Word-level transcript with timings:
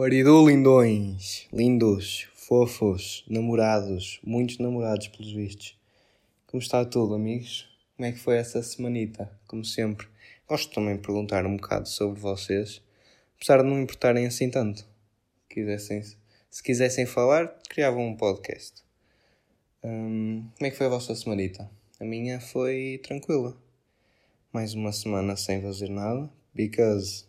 Guaridu 0.00 0.48
lindões, 0.48 1.46
lindos, 1.52 2.26
fofos, 2.32 3.22
namorados, 3.28 4.18
muitos 4.24 4.56
namorados 4.56 5.08
pelos 5.08 5.30
vistos. 5.30 5.78
Como 6.46 6.58
está 6.58 6.82
tudo, 6.86 7.14
amigos? 7.14 7.68
Como 7.94 8.08
é 8.08 8.12
que 8.12 8.18
foi 8.18 8.38
essa 8.38 8.62
semanita? 8.62 9.30
Como 9.46 9.62
sempre, 9.62 10.08
gosto 10.48 10.72
também 10.72 10.96
de 10.96 11.02
perguntar 11.02 11.44
um 11.44 11.58
bocado 11.58 11.86
sobre 11.86 12.18
vocês, 12.18 12.80
apesar 13.36 13.58
de 13.58 13.68
não 13.68 13.78
importarem 13.78 14.24
assim 14.24 14.48
tanto. 14.48 14.86
Quisessem, 15.50 16.02
se 16.50 16.62
quisessem 16.62 17.04
falar, 17.04 17.54
criavam 17.68 18.06
um 18.06 18.16
podcast. 18.16 18.82
Hum, 19.84 20.48
como 20.56 20.66
é 20.66 20.70
que 20.70 20.78
foi 20.78 20.86
a 20.86 20.90
vossa 20.90 21.14
semanita? 21.14 21.70
A 22.00 22.06
minha 22.06 22.40
foi 22.40 23.02
tranquila. 23.02 23.54
Mais 24.50 24.72
uma 24.72 24.92
semana 24.92 25.36
sem 25.36 25.60
fazer 25.60 25.90
nada, 25.90 26.30
because 26.54 27.28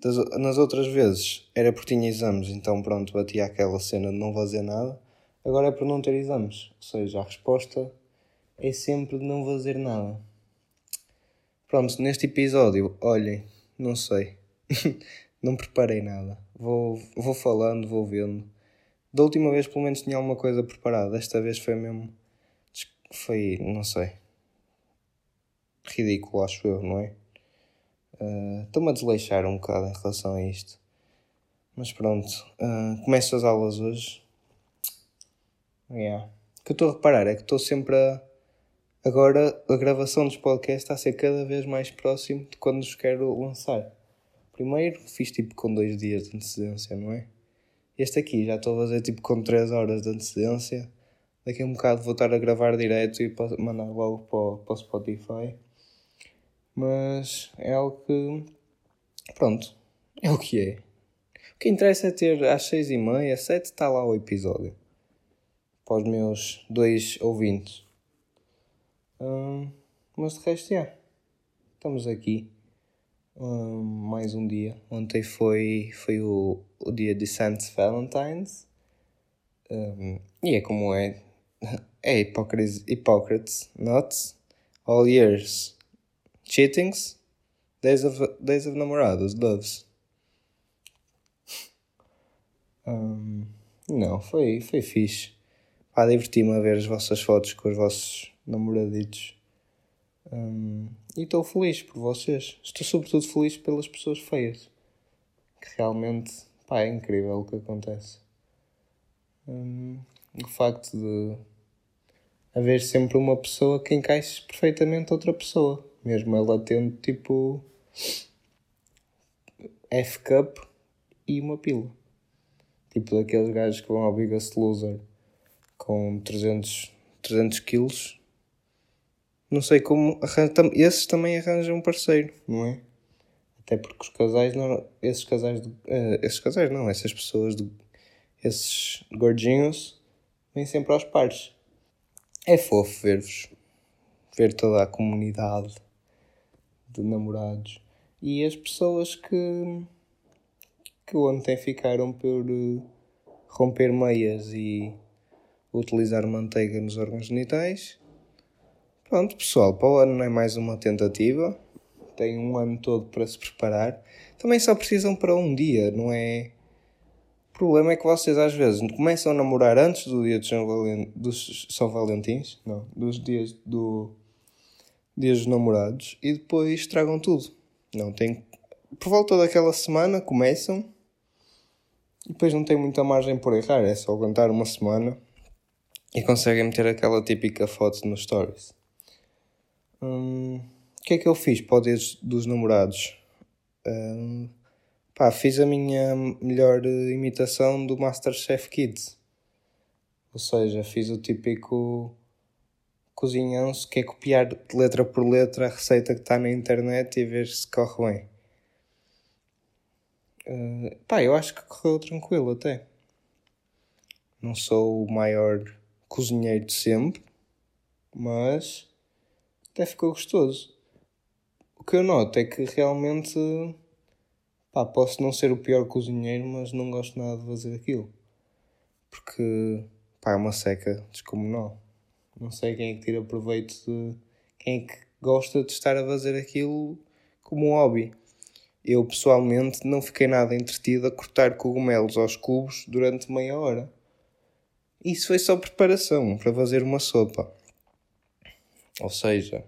das, 0.00 0.16
nas 0.38 0.58
outras 0.58 0.86
vezes 0.86 1.48
era 1.54 1.72
porque 1.72 1.94
tinha 1.94 2.08
exames, 2.08 2.48
então 2.48 2.82
pronto, 2.82 3.12
batia 3.12 3.44
aquela 3.44 3.80
cena 3.80 4.10
de 4.10 4.16
não 4.16 4.32
fazer 4.32 4.62
nada. 4.62 4.98
Agora 5.44 5.68
é 5.68 5.70
por 5.72 5.86
não 5.86 6.00
ter 6.00 6.14
exames. 6.14 6.70
Ou 6.76 6.82
seja, 6.82 7.20
a 7.20 7.24
resposta 7.24 7.90
é 8.56 8.72
sempre 8.72 9.18
de 9.18 9.24
não 9.24 9.44
fazer 9.44 9.76
nada. 9.76 10.20
Pronto, 11.66 12.00
neste 12.00 12.26
episódio, 12.26 12.96
olhem, 13.00 13.44
não 13.78 13.96
sei. 13.96 14.36
não 15.42 15.56
preparei 15.56 16.00
nada. 16.00 16.38
Vou, 16.54 17.00
vou 17.16 17.34
falando, 17.34 17.86
vou 17.86 18.06
vendo. 18.06 18.44
Da 19.12 19.22
última 19.22 19.50
vez 19.50 19.66
pelo 19.66 19.84
menos 19.84 20.02
tinha 20.02 20.16
alguma 20.16 20.36
coisa 20.36 20.62
preparada. 20.62 21.10
Desta 21.10 21.40
vez 21.40 21.58
foi 21.58 21.74
mesmo. 21.74 22.12
Foi, 23.12 23.58
não 23.60 23.82
sei. 23.82 24.12
Ridículo, 25.84 26.44
acho 26.44 26.66
eu, 26.66 26.82
não 26.82 27.00
é? 27.00 27.14
Uh, 28.20 28.62
Estou-me 28.64 28.90
a 28.90 28.92
desleixar 28.92 29.46
um 29.46 29.56
bocado 29.56 29.86
em 29.86 29.92
relação 29.92 30.34
a 30.34 30.42
isto. 30.42 30.78
Mas 31.76 31.92
pronto, 31.92 32.28
uh, 32.60 33.02
começo 33.04 33.36
as 33.36 33.44
aulas 33.44 33.78
hoje. 33.78 34.22
Yeah. 35.90 36.26
O 36.60 36.64
que 36.64 36.72
eu 36.72 36.74
estou 36.74 36.90
a 36.90 36.92
reparar 36.92 37.26
é 37.26 37.34
que 37.34 37.42
estou 37.42 37.58
sempre 37.58 37.96
a. 37.96 38.22
Agora 39.04 39.62
a 39.68 39.76
gravação 39.76 40.24
dos 40.24 40.36
podcasts 40.36 40.82
está 40.82 40.94
a 40.94 40.98
ser 40.98 41.12
cada 41.14 41.44
vez 41.44 41.64
mais 41.64 41.90
próximo 41.90 42.46
de 42.50 42.56
quando 42.58 42.80
os 42.80 42.94
quero 42.94 43.40
lançar. 43.40 43.90
Primeiro 44.52 45.00
fiz 45.08 45.30
tipo 45.30 45.54
com 45.54 45.72
dois 45.72 45.96
dias 45.96 46.28
de 46.28 46.36
antecedência, 46.36 46.96
não 46.96 47.12
é? 47.12 47.28
Este 47.96 48.18
aqui 48.18 48.44
já 48.44 48.56
estou 48.56 48.76
a 48.76 48.84
fazer 48.84 49.00
tipo 49.00 49.22
com 49.22 49.42
3 49.42 49.72
horas 49.72 50.02
de 50.02 50.10
antecedência. 50.10 50.88
Daqui 51.44 51.62
a 51.62 51.66
um 51.66 51.72
bocado 51.72 52.02
vou 52.02 52.12
estar 52.12 52.32
a 52.32 52.38
gravar 52.38 52.76
direto 52.76 53.22
e 53.22 53.34
mandar 53.58 53.90
logo 53.90 54.18
para, 54.26 54.64
para 54.64 54.72
o 54.72 54.76
Spotify. 54.76 55.56
Mas 56.78 57.50
é 57.58 57.72
algo 57.72 58.04
que. 58.06 58.44
Pronto, 59.34 59.74
é 60.22 60.30
o 60.30 60.38
que 60.38 60.60
é. 60.60 60.78
O 61.56 61.58
que 61.58 61.68
interessa 61.68 62.06
é 62.06 62.12
ter 62.12 62.44
às 62.44 62.66
seis 62.66 62.88
e 62.88 62.96
meia, 62.96 63.36
sete, 63.36 63.64
está 63.64 63.88
lá 63.88 64.06
o 64.06 64.14
episódio. 64.14 64.72
Para 65.84 65.96
os 65.96 66.04
meus 66.04 66.64
dois 66.70 67.20
ouvintes. 67.20 67.84
Hum, 69.20 69.68
mas 70.16 70.34
de 70.34 70.44
resto, 70.44 70.68
já. 70.72 70.94
Estamos 71.74 72.06
aqui. 72.06 72.48
Hum, 73.36 73.82
mais 73.82 74.36
um 74.36 74.46
dia. 74.46 74.80
Ontem 74.88 75.24
foi, 75.24 75.90
foi 75.92 76.20
o, 76.20 76.60
o 76.78 76.92
dia 76.92 77.12
de 77.12 77.26
Saint 77.26 77.60
Valentine's. 77.74 78.68
Um, 79.68 80.20
e 80.44 80.54
é 80.54 80.60
como 80.60 80.94
é. 80.94 81.20
É 82.00 82.20
Hippocrates, 82.20 82.84
Hippocrates 82.86 83.68
not 83.76 84.14
all 84.86 85.08
years. 85.08 85.76
Cheatings, 86.48 87.20
Days 87.82 88.04
of, 88.04 88.18
Days 88.40 88.66
of 88.66 88.76
Namorados, 88.76 89.34
Loves. 89.34 89.86
Um, 92.86 93.44
não, 93.86 94.18
foi, 94.18 94.62
foi 94.62 94.80
fixe. 94.80 95.32
Pá, 95.94 96.06
diverti-me 96.06 96.52
a 96.52 96.60
ver 96.60 96.78
as 96.78 96.86
vossas 96.86 97.20
fotos 97.20 97.52
com 97.52 97.68
os 97.68 97.76
vossos 97.76 98.32
namoraditos. 98.46 99.36
Um, 100.32 100.88
e 101.18 101.24
estou 101.24 101.44
feliz 101.44 101.82
por 101.82 102.00
vocês. 102.00 102.58
Estou 102.64 102.84
sobretudo 102.86 103.28
feliz 103.28 103.58
pelas 103.58 103.86
pessoas 103.86 104.18
feias. 104.18 104.70
Que 105.60 105.68
realmente, 105.76 106.32
pá, 106.66 106.80
é 106.80 106.88
incrível 106.88 107.40
o 107.40 107.44
que 107.44 107.56
acontece. 107.56 108.20
Um, 109.46 109.98
o 110.42 110.48
facto 110.48 110.96
de 110.96 111.36
haver 112.54 112.80
sempre 112.80 113.18
uma 113.18 113.36
pessoa 113.36 113.82
que 113.82 113.94
encaixe 113.94 114.40
perfeitamente 114.42 115.12
outra 115.12 115.34
pessoa 115.34 115.84
mesmo 116.04 116.36
ela 116.36 116.58
tendo 116.58 116.96
tipo 116.96 117.62
F-Cup 119.90 120.58
e 121.26 121.40
uma 121.40 121.58
pila. 121.58 121.90
Tipo 122.90 123.16
daqueles 123.16 123.50
gajos 123.50 123.80
que 123.80 123.88
vão 123.88 124.02
ao 124.02 124.14
Biggest 124.14 124.56
Loser 124.56 124.98
com 125.76 126.20
300, 126.20 126.92
300 127.22 127.60
quilos. 127.60 128.20
Não 129.50 129.62
sei 129.62 129.80
como. 129.80 130.20
Esses 130.74 131.06
também 131.06 131.38
arranjam 131.38 131.76
um 131.76 131.82
parceiro, 131.82 132.32
não 132.46 132.66
é? 132.66 132.80
Até 133.60 133.76
porque 133.76 134.02
os 134.02 134.08
casais, 134.10 134.54
não, 134.54 134.86
esses 135.02 135.24
casais, 135.24 135.60
de, 135.60 135.68
uh, 135.68 136.18
esses 136.22 136.40
casais 136.40 136.70
não, 136.70 136.88
essas 136.88 137.12
pessoas, 137.12 137.54
de, 137.54 137.70
esses 138.42 139.04
gordinhos, 139.12 140.00
vêm 140.54 140.64
sempre 140.64 140.92
aos 140.92 141.04
pares. 141.04 141.54
É 142.46 142.56
fofo 142.56 143.02
ver-vos, 143.02 143.50
ver 144.36 144.54
toda 144.54 144.82
a 144.82 144.86
comunidade 144.86 145.74
de 147.02 147.08
namorados 147.08 147.82
e 148.20 148.44
as 148.44 148.56
pessoas 148.56 149.14
que, 149.14 149.82
que 151.06 151.16
ontem 151.16 151.56
ficaram 151.56 152.12
por 152.12 152.50
uh, 152.50 152.82
romper 153.48 153.92
meias 153.92 154.52
e 154.52 154.92
utilizar 155.72 156.26
manteiga 156.26 156.80
nos 156.80 156.96
órgãos 156.96 157.26
genitais. 157.26 157.98
Pronto, 159.08 159.36
pessoal, 159.36 159.74
para 159.74 159.88
o 159.88 159.96
ano 159.98 160.16
não 160.16 160.24
é 160.24 160.28
mais 160.28 160.56
uma 160.56 160.76
tentativa. 160.76 161.58
Tem 162.16 162.38
um 162.38 162.58
ano 162.58 162.78
todo 162.78 163.06
para 163.06 163.26
se 163.26 163.38
preparar. 163.38 164.02
Também 164.38 164.58
só 164.58 164.74
precisam 164.74 165.14
para 165.14 165.34
um 165.34 165.54
dia, 165.54 165.90
não 165.90 166.12
é? 166.12 166.50
O 167.54 167.58
problema 167.58 167.92
é 167.92 167.96
que 167.96 168.04
vocês 168.04 168.36
às 168.36 168.54
vezes 168.54 168.80
começam 168.92 169.32
a 169.32 169.34
namorar 169.34 169.78
antes 169.78 170.06
do 170.06 170.22
dia 170.22 170.38
de 170.38 170.46
São 170.46 170.66
dos 171.14 171.66
São 171.70 171.88
Valentins, 171.88 172.60
não, 172.64 172.86
dos 172.94 173.22
dias 173.22 173.52
do 173.64 174.12
dias 175.18 175.38
dos 175.38 175.46
namorados 175.46 176.16
e 176.22 176.34
depois 176.34 176.80
estragam 176.80 177.18
tudo. 177.18 177.50
Não 177.94 178.12
tem. 178.12 178.44
Por 179.00 179.10
volta 179.10 179.36
daquela 179.36 179.72
semana 179.72 180.20
começam 180.20 180.84
e 182.26 182.32
depois 182.32 182.54
não 182.54 182.64
tem 182.64 182.76
muita 182.76 183.02
margem 183.02 183.36
por 183.36 183.54
errar, 183.54 183.82
é 183.84 183.94
só 183.94 184.12
aguentar 184.12 184.50
uma 184.50 184.64
semana 184.64 185.18
e 186.14 186.22
conseguem 186.22 186.64
meter 186.64 186.86
aquela 186.86 187.22
típica 187.22 187.66
foto 187.66 188.06
nos 188.06 188.22
stories. 188.22 188.72
Hum, 190.00 190.60
o 191.00 191.02
que 191.02 191.14
é 191.14 191.18
que 191.18 191.26
eu 191.26 191.34
fiz 191.34 191.60
para 191.60 191.78
o 191.78 191.80
dia 191.80 191.96
dos 192.22 192.46
namorados? 192.46 193.18
Hum, 193.86 194.48
pá, 195.14 195.30
fiz 195.30 195.58
a 195.58 195.66
minha 195.66 196.14
melhor 196.40 196.84
imitação 196.86 197.84
do 197.84 197.96
Masterchef 197.98 198.68
Kids. 198.68 199.18
Ou 200.32 200.38
seja, 200.38 200.84
fiz 200.84 201.10
o 201.10 201.18
típico 201.18 202.14
cozinhão-se 203.18 203.84
que 203.88 203.98
é 203.98 204.04
copiar 204.04 204.48
letra 204.72 205.04
por 205.04 205.28
letra 205.28 205.66
a 205.66 205.70
receita 205.70 206.14
que 206.14 206.20
está 206.20 206.38
na 206.38 206.48
internet 206.48 207.18
e 207.18 207.24
ver 207.24 207.48
se 207.48 207.66
corre 207.66 208.12
bem. 208.12 208.28
Uh, 210.46 210.96
pá, 211.08 211.20
eu 211.20 211.34
acho 211.34 211.52
que 211.52 211.62
correu 211.62 211.98
tranquilo 211.98 212.52
até. 212.52 212.86
Não 214.40 214.54
sou 214.54 215.04
o 215.04 215.10
maior 215.10 215.64
cozinheiro 216.08 216.66
de 216.66 216.72
sempre, 216.72 217.20
mas 218.14 218.88
até 219.72 219.84
ficou 219.84 220.10
gostoso. 220.10 220.72
O 221.76 221.82
que 221.82 221.96
eu 221.96 222.04
noto 222.04 222.38
é 222.38 222.44
que 222.44 222.66
realmente 222.66 223.36
pá, 224.70 224.86
posso 224.86 225.20
não 225.20 225.32
ser 225.32 225.50
o 225.50 225.56
pior 225.56 225.88
cozinheiro, 225.88 226.46
mas 226.46 226.72
não 226.72 226.88
gosto 226.88 227.18
nada 227.18 227.40
de 227.40 227.46
fazer 227.46 227.74
aquilo. 227.74 228.08
Porque 229.10 229.84
pá, 230.20 230.34
é 230.34 230.36
uma 230.36 230.52
seca 230.52 231.04
descomunal. 231.10 231.82
Não 232.40 232.50
sei 232.52 232.76
quem 232.76 232.90
é 232.90 232.94
que 232.94 233.04
tira 233.04 233.22
proveito 233.22 233.74
de. 233.86 234.16
quem 234.58 234.84
é 234.84 234.86
que 234.86 234.98
gosta 235.20 235.64
de 235.64 235.72
estar 235.72 235.96
a 235.96 236.06
fazer 236.06 236.38
aquilo 236.38 236.96
como 237.42 237.66
um 237.66 237.72
hobby. 237.72 238.12
Eu 238.84 239.04
pessoalmente 239.04 239.86
não 239.86 240.00
fiquei 240.00 240.26
nada 240.26 240.54
entretido 240.54 241.06
a 241.08 241.10
cortar 241.10 241.56
cogumelos 241.56 242.16
aos 242.16 242.36
cubos 242.36 242.84
durante 242.86 243.30
meia 243.30 243.58
hora. 243.58 243.92
Isso 245.04 245.28
foi 245.28 245.38
só 245.38 245.56
preparação 245.56 246.36
para 246.38 246.54
fazer 246.54 246.82
uma 246.82 246.98
sopa. 246.98 247.52
Ou 249.00 249.10
seja, 249.10 249.64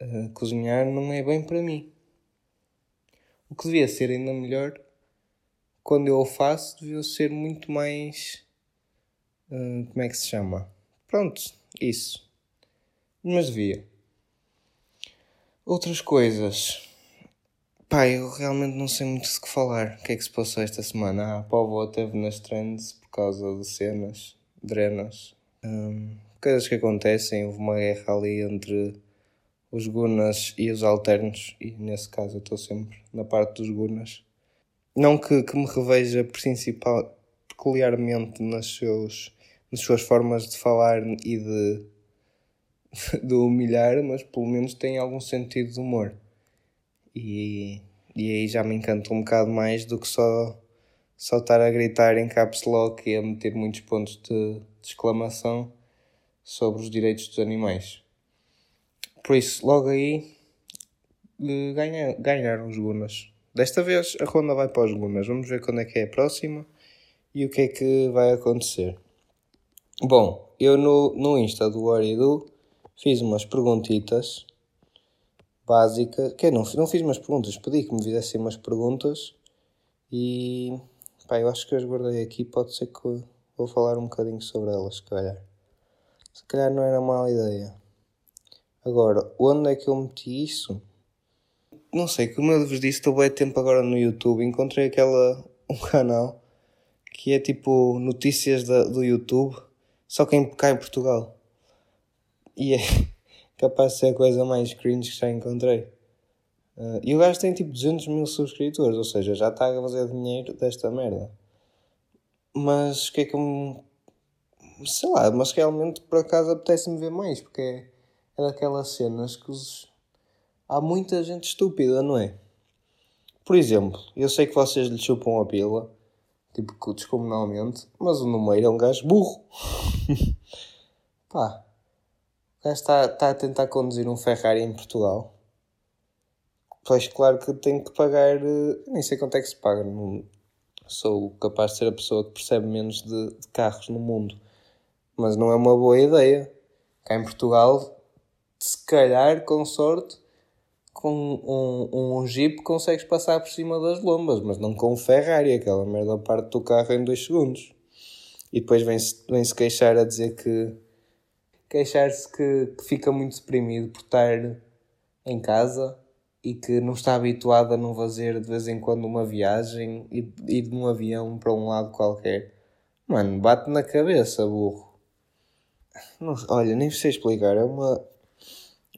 uh, 0.00 0.28
cozinhar 0.30 0.86
não 0.86 1.12
é 1.12 1.22
bem 1.22 1.42
para 1.42 1.62
mim. 1.62 1.90
O 3.48 3.54
que 3.54 3.64
devia 3.64 3.88
ser 3.88 4.10
ainda 4.10 4.32
melhor, 4.32 4.78
quando 5.82 6.08
eu 6.08 6.18
o 6.18 6.26
faço, 6.26 6.78
devia 6.80 7.02
ser 7.02 7.30
muito 7.30 7.72
mais. 7.72 8.44
Uh, 9.50 9.86
como 9.86 10.02
é 10.02 10.08
que 10.08 10.16
se 10.16 10.28
chama? 10.28 10.70
Pronto, 11.08 11.42
isso. 11.78 12.28
Mas 13.22 13.48
devia. 13.48 13.84
Outras 15.64 16.00
coisas. 16.00 16.88
Pá, 17.88 18.08
eu 18.08 18.30
realmente 18.30 18.76
não 18.76 18.88
sei 18.88 19.06
muito 19.06 19.26
o 19.26 19.40
que 19.40 19.48
falar. 19.48 19.98
O 20.00 20.04
que 20.04 20.12
é 20.12 20.16
que 20.16 20.22
se 20.22 20.30
passou 20.30 20.62
esta 20.62 20.82
semana? 20.82 21.24
Ah, 21.24 21.38
a 21.40 21.42
Povo 21.42 21.86
teve 21.88 22.16
nas 22.16 22.40
trends 22.40 22.92
por 22.92 23.10
causa 23.10 23.56
de 23.56 23.66
cenas, 23.66 24.36
drenas. 24.62 25.34
Hum, 25.62 26.16
coisas 26.40 26.66
que 26.66 26.76
acontecem. 26.76 27.44
Houve 27.44 27.58
uma 27.58 27.76
guerra 27.76 28.14
ali 28.14 28.40
entre 28.40 29.00
os 29.70 29.86
Gunas 29.86 30.54
e 30.56 30.70
os 30.70 30.82
Alternos. 30.82 31.56
E 31.60 31.72
nesse 31.72 32.08
caso 32.08 32.36
eu 32.36 32.40
estou 32.40 32.56
sempre 32.56 32.98
na 33.12 33.24
parte 33.24 33.62
dos 33.62 33.70
Gunas. 33.70 34.24
Não 34.96 35.18
que, 35.18 35.42
que 35.42 35.56
me 35.56 35.66
reveja 35.66 36.24
principal, 36.24 37.16
peculiarmente 37.48 38.42
nas, 38.42 38.66
seus, 38.76 39.32
nas 39.70 39.80
suas 39.80 40.02
formas 40.02 40.48
de 40.48 40.58
falar 40.58 41.02
e 41.06 41.38
de, 41.38 41.84
de 43.22 43.34
humilhar, 43.34 44.02
mas 44.02 44.22
pelo 44.22 44.46
menos 44.46 44.74
tem 44.74 44.98
algum 44.98 45.20
sentido 45.20 45.72
de 45.72 45.80
humor. 45.80 46.14
E, 47.14 47.80
e 48.14 48.30
aí 48.30 48.48
já 48.48 48.62
me 48.64 48.74
encanta 48.74 49.12
um 49.12 49.20
bocado 49.20 49.50
mais 49.50 49.84
do 49.84 49.98
que 49.98 50.06
só, 50.06 50.58
só 51.16 51.38
estar 51.38 51.60
a 51.60 51.70
gritar 51.70 52.16
em 52.18 52.28
caps 52.28 52.64
lock 52.64 53.08
e 53.08 53.16
a 53.16 53.22
meter 53.22 53.54
muitos 53.54 53.80
pontos 53.80 54.20
de, 54.22 54.54
de 54.54 54.88
exclamação 54.88 55.72
sobre 56.42 56.82
os 56.82 56.90
direitos 56.90 57.28
dos 57.28 57.38
animais. 57.38 58.02
Por 59.22 59.36
isso, 59.36 59.64
logo 59.66 59.88
aí, 59.88 60.34
eh, 61.40 61.72
ganha, 61.72 62.16
ganharam 62.18 62.68
os 62.68 62.76
Gunas. 62.76 63.32
Desta 63.54 63.82
vez 63.82 64.16
a 64.20 64.24
ronda 64.24 64.54
vai 64.54 64.68
para 64.68 64.84
os 64.84 64.92
Gunas. 64.92 65.26
Vamos 65.26 65.48
ver 65.48 65.60
quando 65.60 65.80
é 65.80 65.84
que 65.84 65.98
é 65.98 66.04
a 66.04 66.08
próxima 66.08 66.66
e 67.34 67.44
o 67.44 67.50
que 67.50 67.62
é 67.62 67.68
que 67.68 68.08
vai 68.10 68.32
acontecer. 68.32 68.96
Bom, 70.02 70.48
eu 70.58 70.78
no, 70.78 71.14
no 71.14 71.36
Insta 71.36 71.68
do 71.68 71.84
Oridu 71.84 72.46
fiz 72.96 73.20
umas 73.20 73.44
perguntitas 73.44 74.46
básica. 75.66 76.30
Que 76.30 76.50
não, 76.50 76.62
não 76.74 76.86
fiz 76.86 77.02
umas 77.02 77.18
perguntas, 77.18 77.58
pedi 77.58 77.84
que 77.84 77.94
me 77.94 78.02
fizessem 78.02 78.40
umas 78.40 78.56
perguntas 78.56 79.34
e 80.10 80.74
pá, 81.28 81.38
eu 81.38 81.48
acho 81.48 81.68
que 81.68 81.74
as 81.74 81.84
guardei 81.84 82.22
aqui. 82.22 82.46
Pode 82.46 82.74
ser 82.74 82.86
que 82.86 83.22
vou 83.56 83.68
falar 83.68 83.98
um 83.98 84.04
bocadinho 84.04 84.40
sobre 84.40 84.70
elas, 84.70 84.96
se 84.96 85.02
calhar. 85.02 85.36
Se 86.32 86.44
calhar 86.44 86.72
não 86.72 86.82
era 86.82 86.98
má 86.98 87.30
ideia. 87.30 87.74
Agora, 88.82 89.30
onde 89.38 89.70
é 89.70 89.76
que 89.76 89.86
eu 89.86 89.96
meti 89.96 90.44
isso? 90.44 90.80
Não 91.92 92.08
sei, 92.08 92.28
como 92.28 92.52
eu 92.52 92.60
vos 92.66 92.80
disse, 92.80 93.00
estou 93.00 93.14
bem 93.14 93.30
tempo 93.30 93.60
agora 93.60 93.82
no 93.82 93.98
YouTube. 93.98 94.42
Encontrei 94.42 94.86
aquela, 94.86 95.44
um 95.68 95.76
canal 95.76 96.40
que 97.12 97.34
é 97.34 97.38
tipo 97.38 97.98
notícias 97.98 98.64
da, 98.64 98.84
do 98.84 99.04
YouTube, 99.04 99.54
só 100.10 100.26
que 100.26 100.34
em, 100.34 100.50
cá 100.50 100.70
em 100.70 100.76
Portugal. 100.76 101.36
E 102.56 102.74
é, 102.74 102.78
capaz 103.56 103.92
de 103.92 103.98
ser 104.00 104.06
a 104.08 104.14
coisa 104.14 104.44
mais 104.44 104.74
cringe 104.74 105.08
que 105.08 105.16
já 105.16 105.30
encontrei. 105.30 105.82
Uh, 106.76 107.00
e 107.04 107.14
o 107.14 107.18
gajo 107.20 107.38
tem 107.38 107.54
tipo 107.54 107.70
200 107.70 108.08
mil 108.08 108.26
subscritores, 108.26 108.96
ou 108.96 109.04
seja, 109.04 109.36
já 109.36 109.50
está 109.50 109.68
a 109.68 109.80
fazer 109.80 110.08
dinheiro 110.08 110.52
desta 110.54 110.90
merda. 110.90 111.30
Mas 112.52 113.06
o 113.06 113.12
que 113.12 113.20
é 113.20 113.24
que 113.24 113.36
eu. 113.36 113.84
Sei 114.84 115.08
lá, 115.08 115.30
mas 115.30 115.52
realmente 115.52 116.00
por 116.00 116.18
acaso 116.18 116.50
apetece-me 116.50 116.98
ver 116.98 117.10
mais, 117.10 117.40
porque 117.40 117.60
é, 117.60 117.86
é 118.36 118.42
daquelas 118.42 118.88
cenas 118.88 119.36
que 119.36 119.48
os... 119.48 119.88
há 120.68 120.80
muita 120.80 121.22
gente 121.22 121.44
estúpida, 121.44 122.02
não 122.02 122.18
é? 122.18 122.34
Por 123.44 123.54
exemplo, 123.54 124.00
eu 124.16 124.28
sei 124.28 124.46
que 124.48 124.54
vocês 124.54 124.88
lhe 124.88 124.98
chupam 124.98 125.40
a 125.40 125.46
pila, 125.46 125.88
tipo 126.52 126.94
descomunalmente, 126.94 127.88
mas 127.98 128.20
o 128.20 128.26
número 128.26 128.64
é 128.64 128.68
um 128.68 128.76
gajo 128.76 129.06
burro. 129.06 129.44
Pá, 131.28 131.64
o 132.60 132.64
gajo 132.64 132.74
está, 132.74 133.04
está 133.06 133.30
a 133.30 133.34
tentar 133.34 133.66
conduzir 133.68 134.08
um 134.08 134.16
Ferrari 134.16 134.60
em 134.60 134.72
Portugal. 134.72 135.34
Pois, 136.84 137.08
claro 137.08 137.38
que 137.38 137.52
tem 137.54 137.82
que 137.82 137.92
pagar. 137.92 138.36
Eh, 138.36 138.78
nem 138.88 139.02
sei 139.02 139.16
quanto 139.16 139.36
é 139.36 139.40
que 139.40 139.46
se 139.46 139.56
paga. 139.56 139.84
Não 139.84 140.24
sou 140.86 141.30
capaz 141.40 141.72
de 141.72 141.78
ser 141.78 141.86
a 141.86 141.92
pessoa 141.92 142.24
que 142.24 142.32
percebe 142.32 142.66
menos 142.66 143.02
de, 143.02 143.30
de 143.30 143.48
carros 143.48 143.88
no 143.88 143.98
mundo. 143.98 144.36
Mas 145.16 145.36
não 145.36 145.50
é 145.52 145.56
uma 145.56 145.76
boa 145.76 145.98
ideia. 145.98 146.52
Cá 147.04 147.14
em 147.14 147.22
Portugal, 147.22 147.96
se 148.58 148.84
calhar, 148.84 149.44
com 149.44 149.64
sorte, 149.64 150.19
com 151.00 151.90
um, 151.92 152.20
um 152.20 152.26
Jeep 152.26 152.62
consegues 152.62 153.04
passar 153.04 153.40
por 153.40 153.48
cima 153.48 153.80
das 153.80 154.02
lombas, 154.02 154.40
mas 154.40 154.58
não 154.58 154.74
com 154.74 154.92
um 154.92 154.96
Ferrari, 154.96 155.54
aquela 155.54 155.84
merda 155.86 156.18
parte 156.18 156.50
do 156.50 156.60
carro 156.60 156.92
em 156.92 157.04
dois 157.04 157.24
segundos. 157.24 157.72
E 158.52 158.60
depois 158.60 158.82
vem-se 158.82 159.24
vem 159.28 159.44
-se 159.44 159.54
queixar 159.54 159.96
a 159.96 160.04
dizer 160.04 160.34
que 160.34 160.74
queixar-se 161.68 162.30
que, 162.30 162.74
que 162.76 162.84
fica 162.84 163.12
muito 163.12 163.36
deprimido 163.36 163.90
por 163.90 164.00
estar 164.00 164.56
em 165.24 165.40
casa 165.40 165.96
e 166.42 166.54
que 166.54 166.80
não 166.80 166.94
está 166.94 167.14
habituado 167.14 167.74
a 167.74 167.76
não 167.76 167.94
fazer 167.94 168.40
de 168.40 168.48
vez 168.48 168.66
em 168.66 168.80
quando 168.80 169.04
uma 169.04 169.24
viagem 169.24 170.06
e 170.10 170.32
ir 170.48 170.68
num 170.68 170.86
avião 170.86 171.38
para 171.38 171.52
um 171.52 171.68
lado 171.68 171.90
qualquer. 171.92 172.54
Mano, 173.06 173.40
bate 173.40 173.70
na 173.70 173.82
cabeça, 173.82 174.46
burro. 174.46 174.90
Não, 176.18 176.34
olha, 176.48 176.74
nem 176.74 176.90
sei 176.90 177.10
explicar. 177.10 177.56
É 177.56 177.64
uma, 177.64 178.02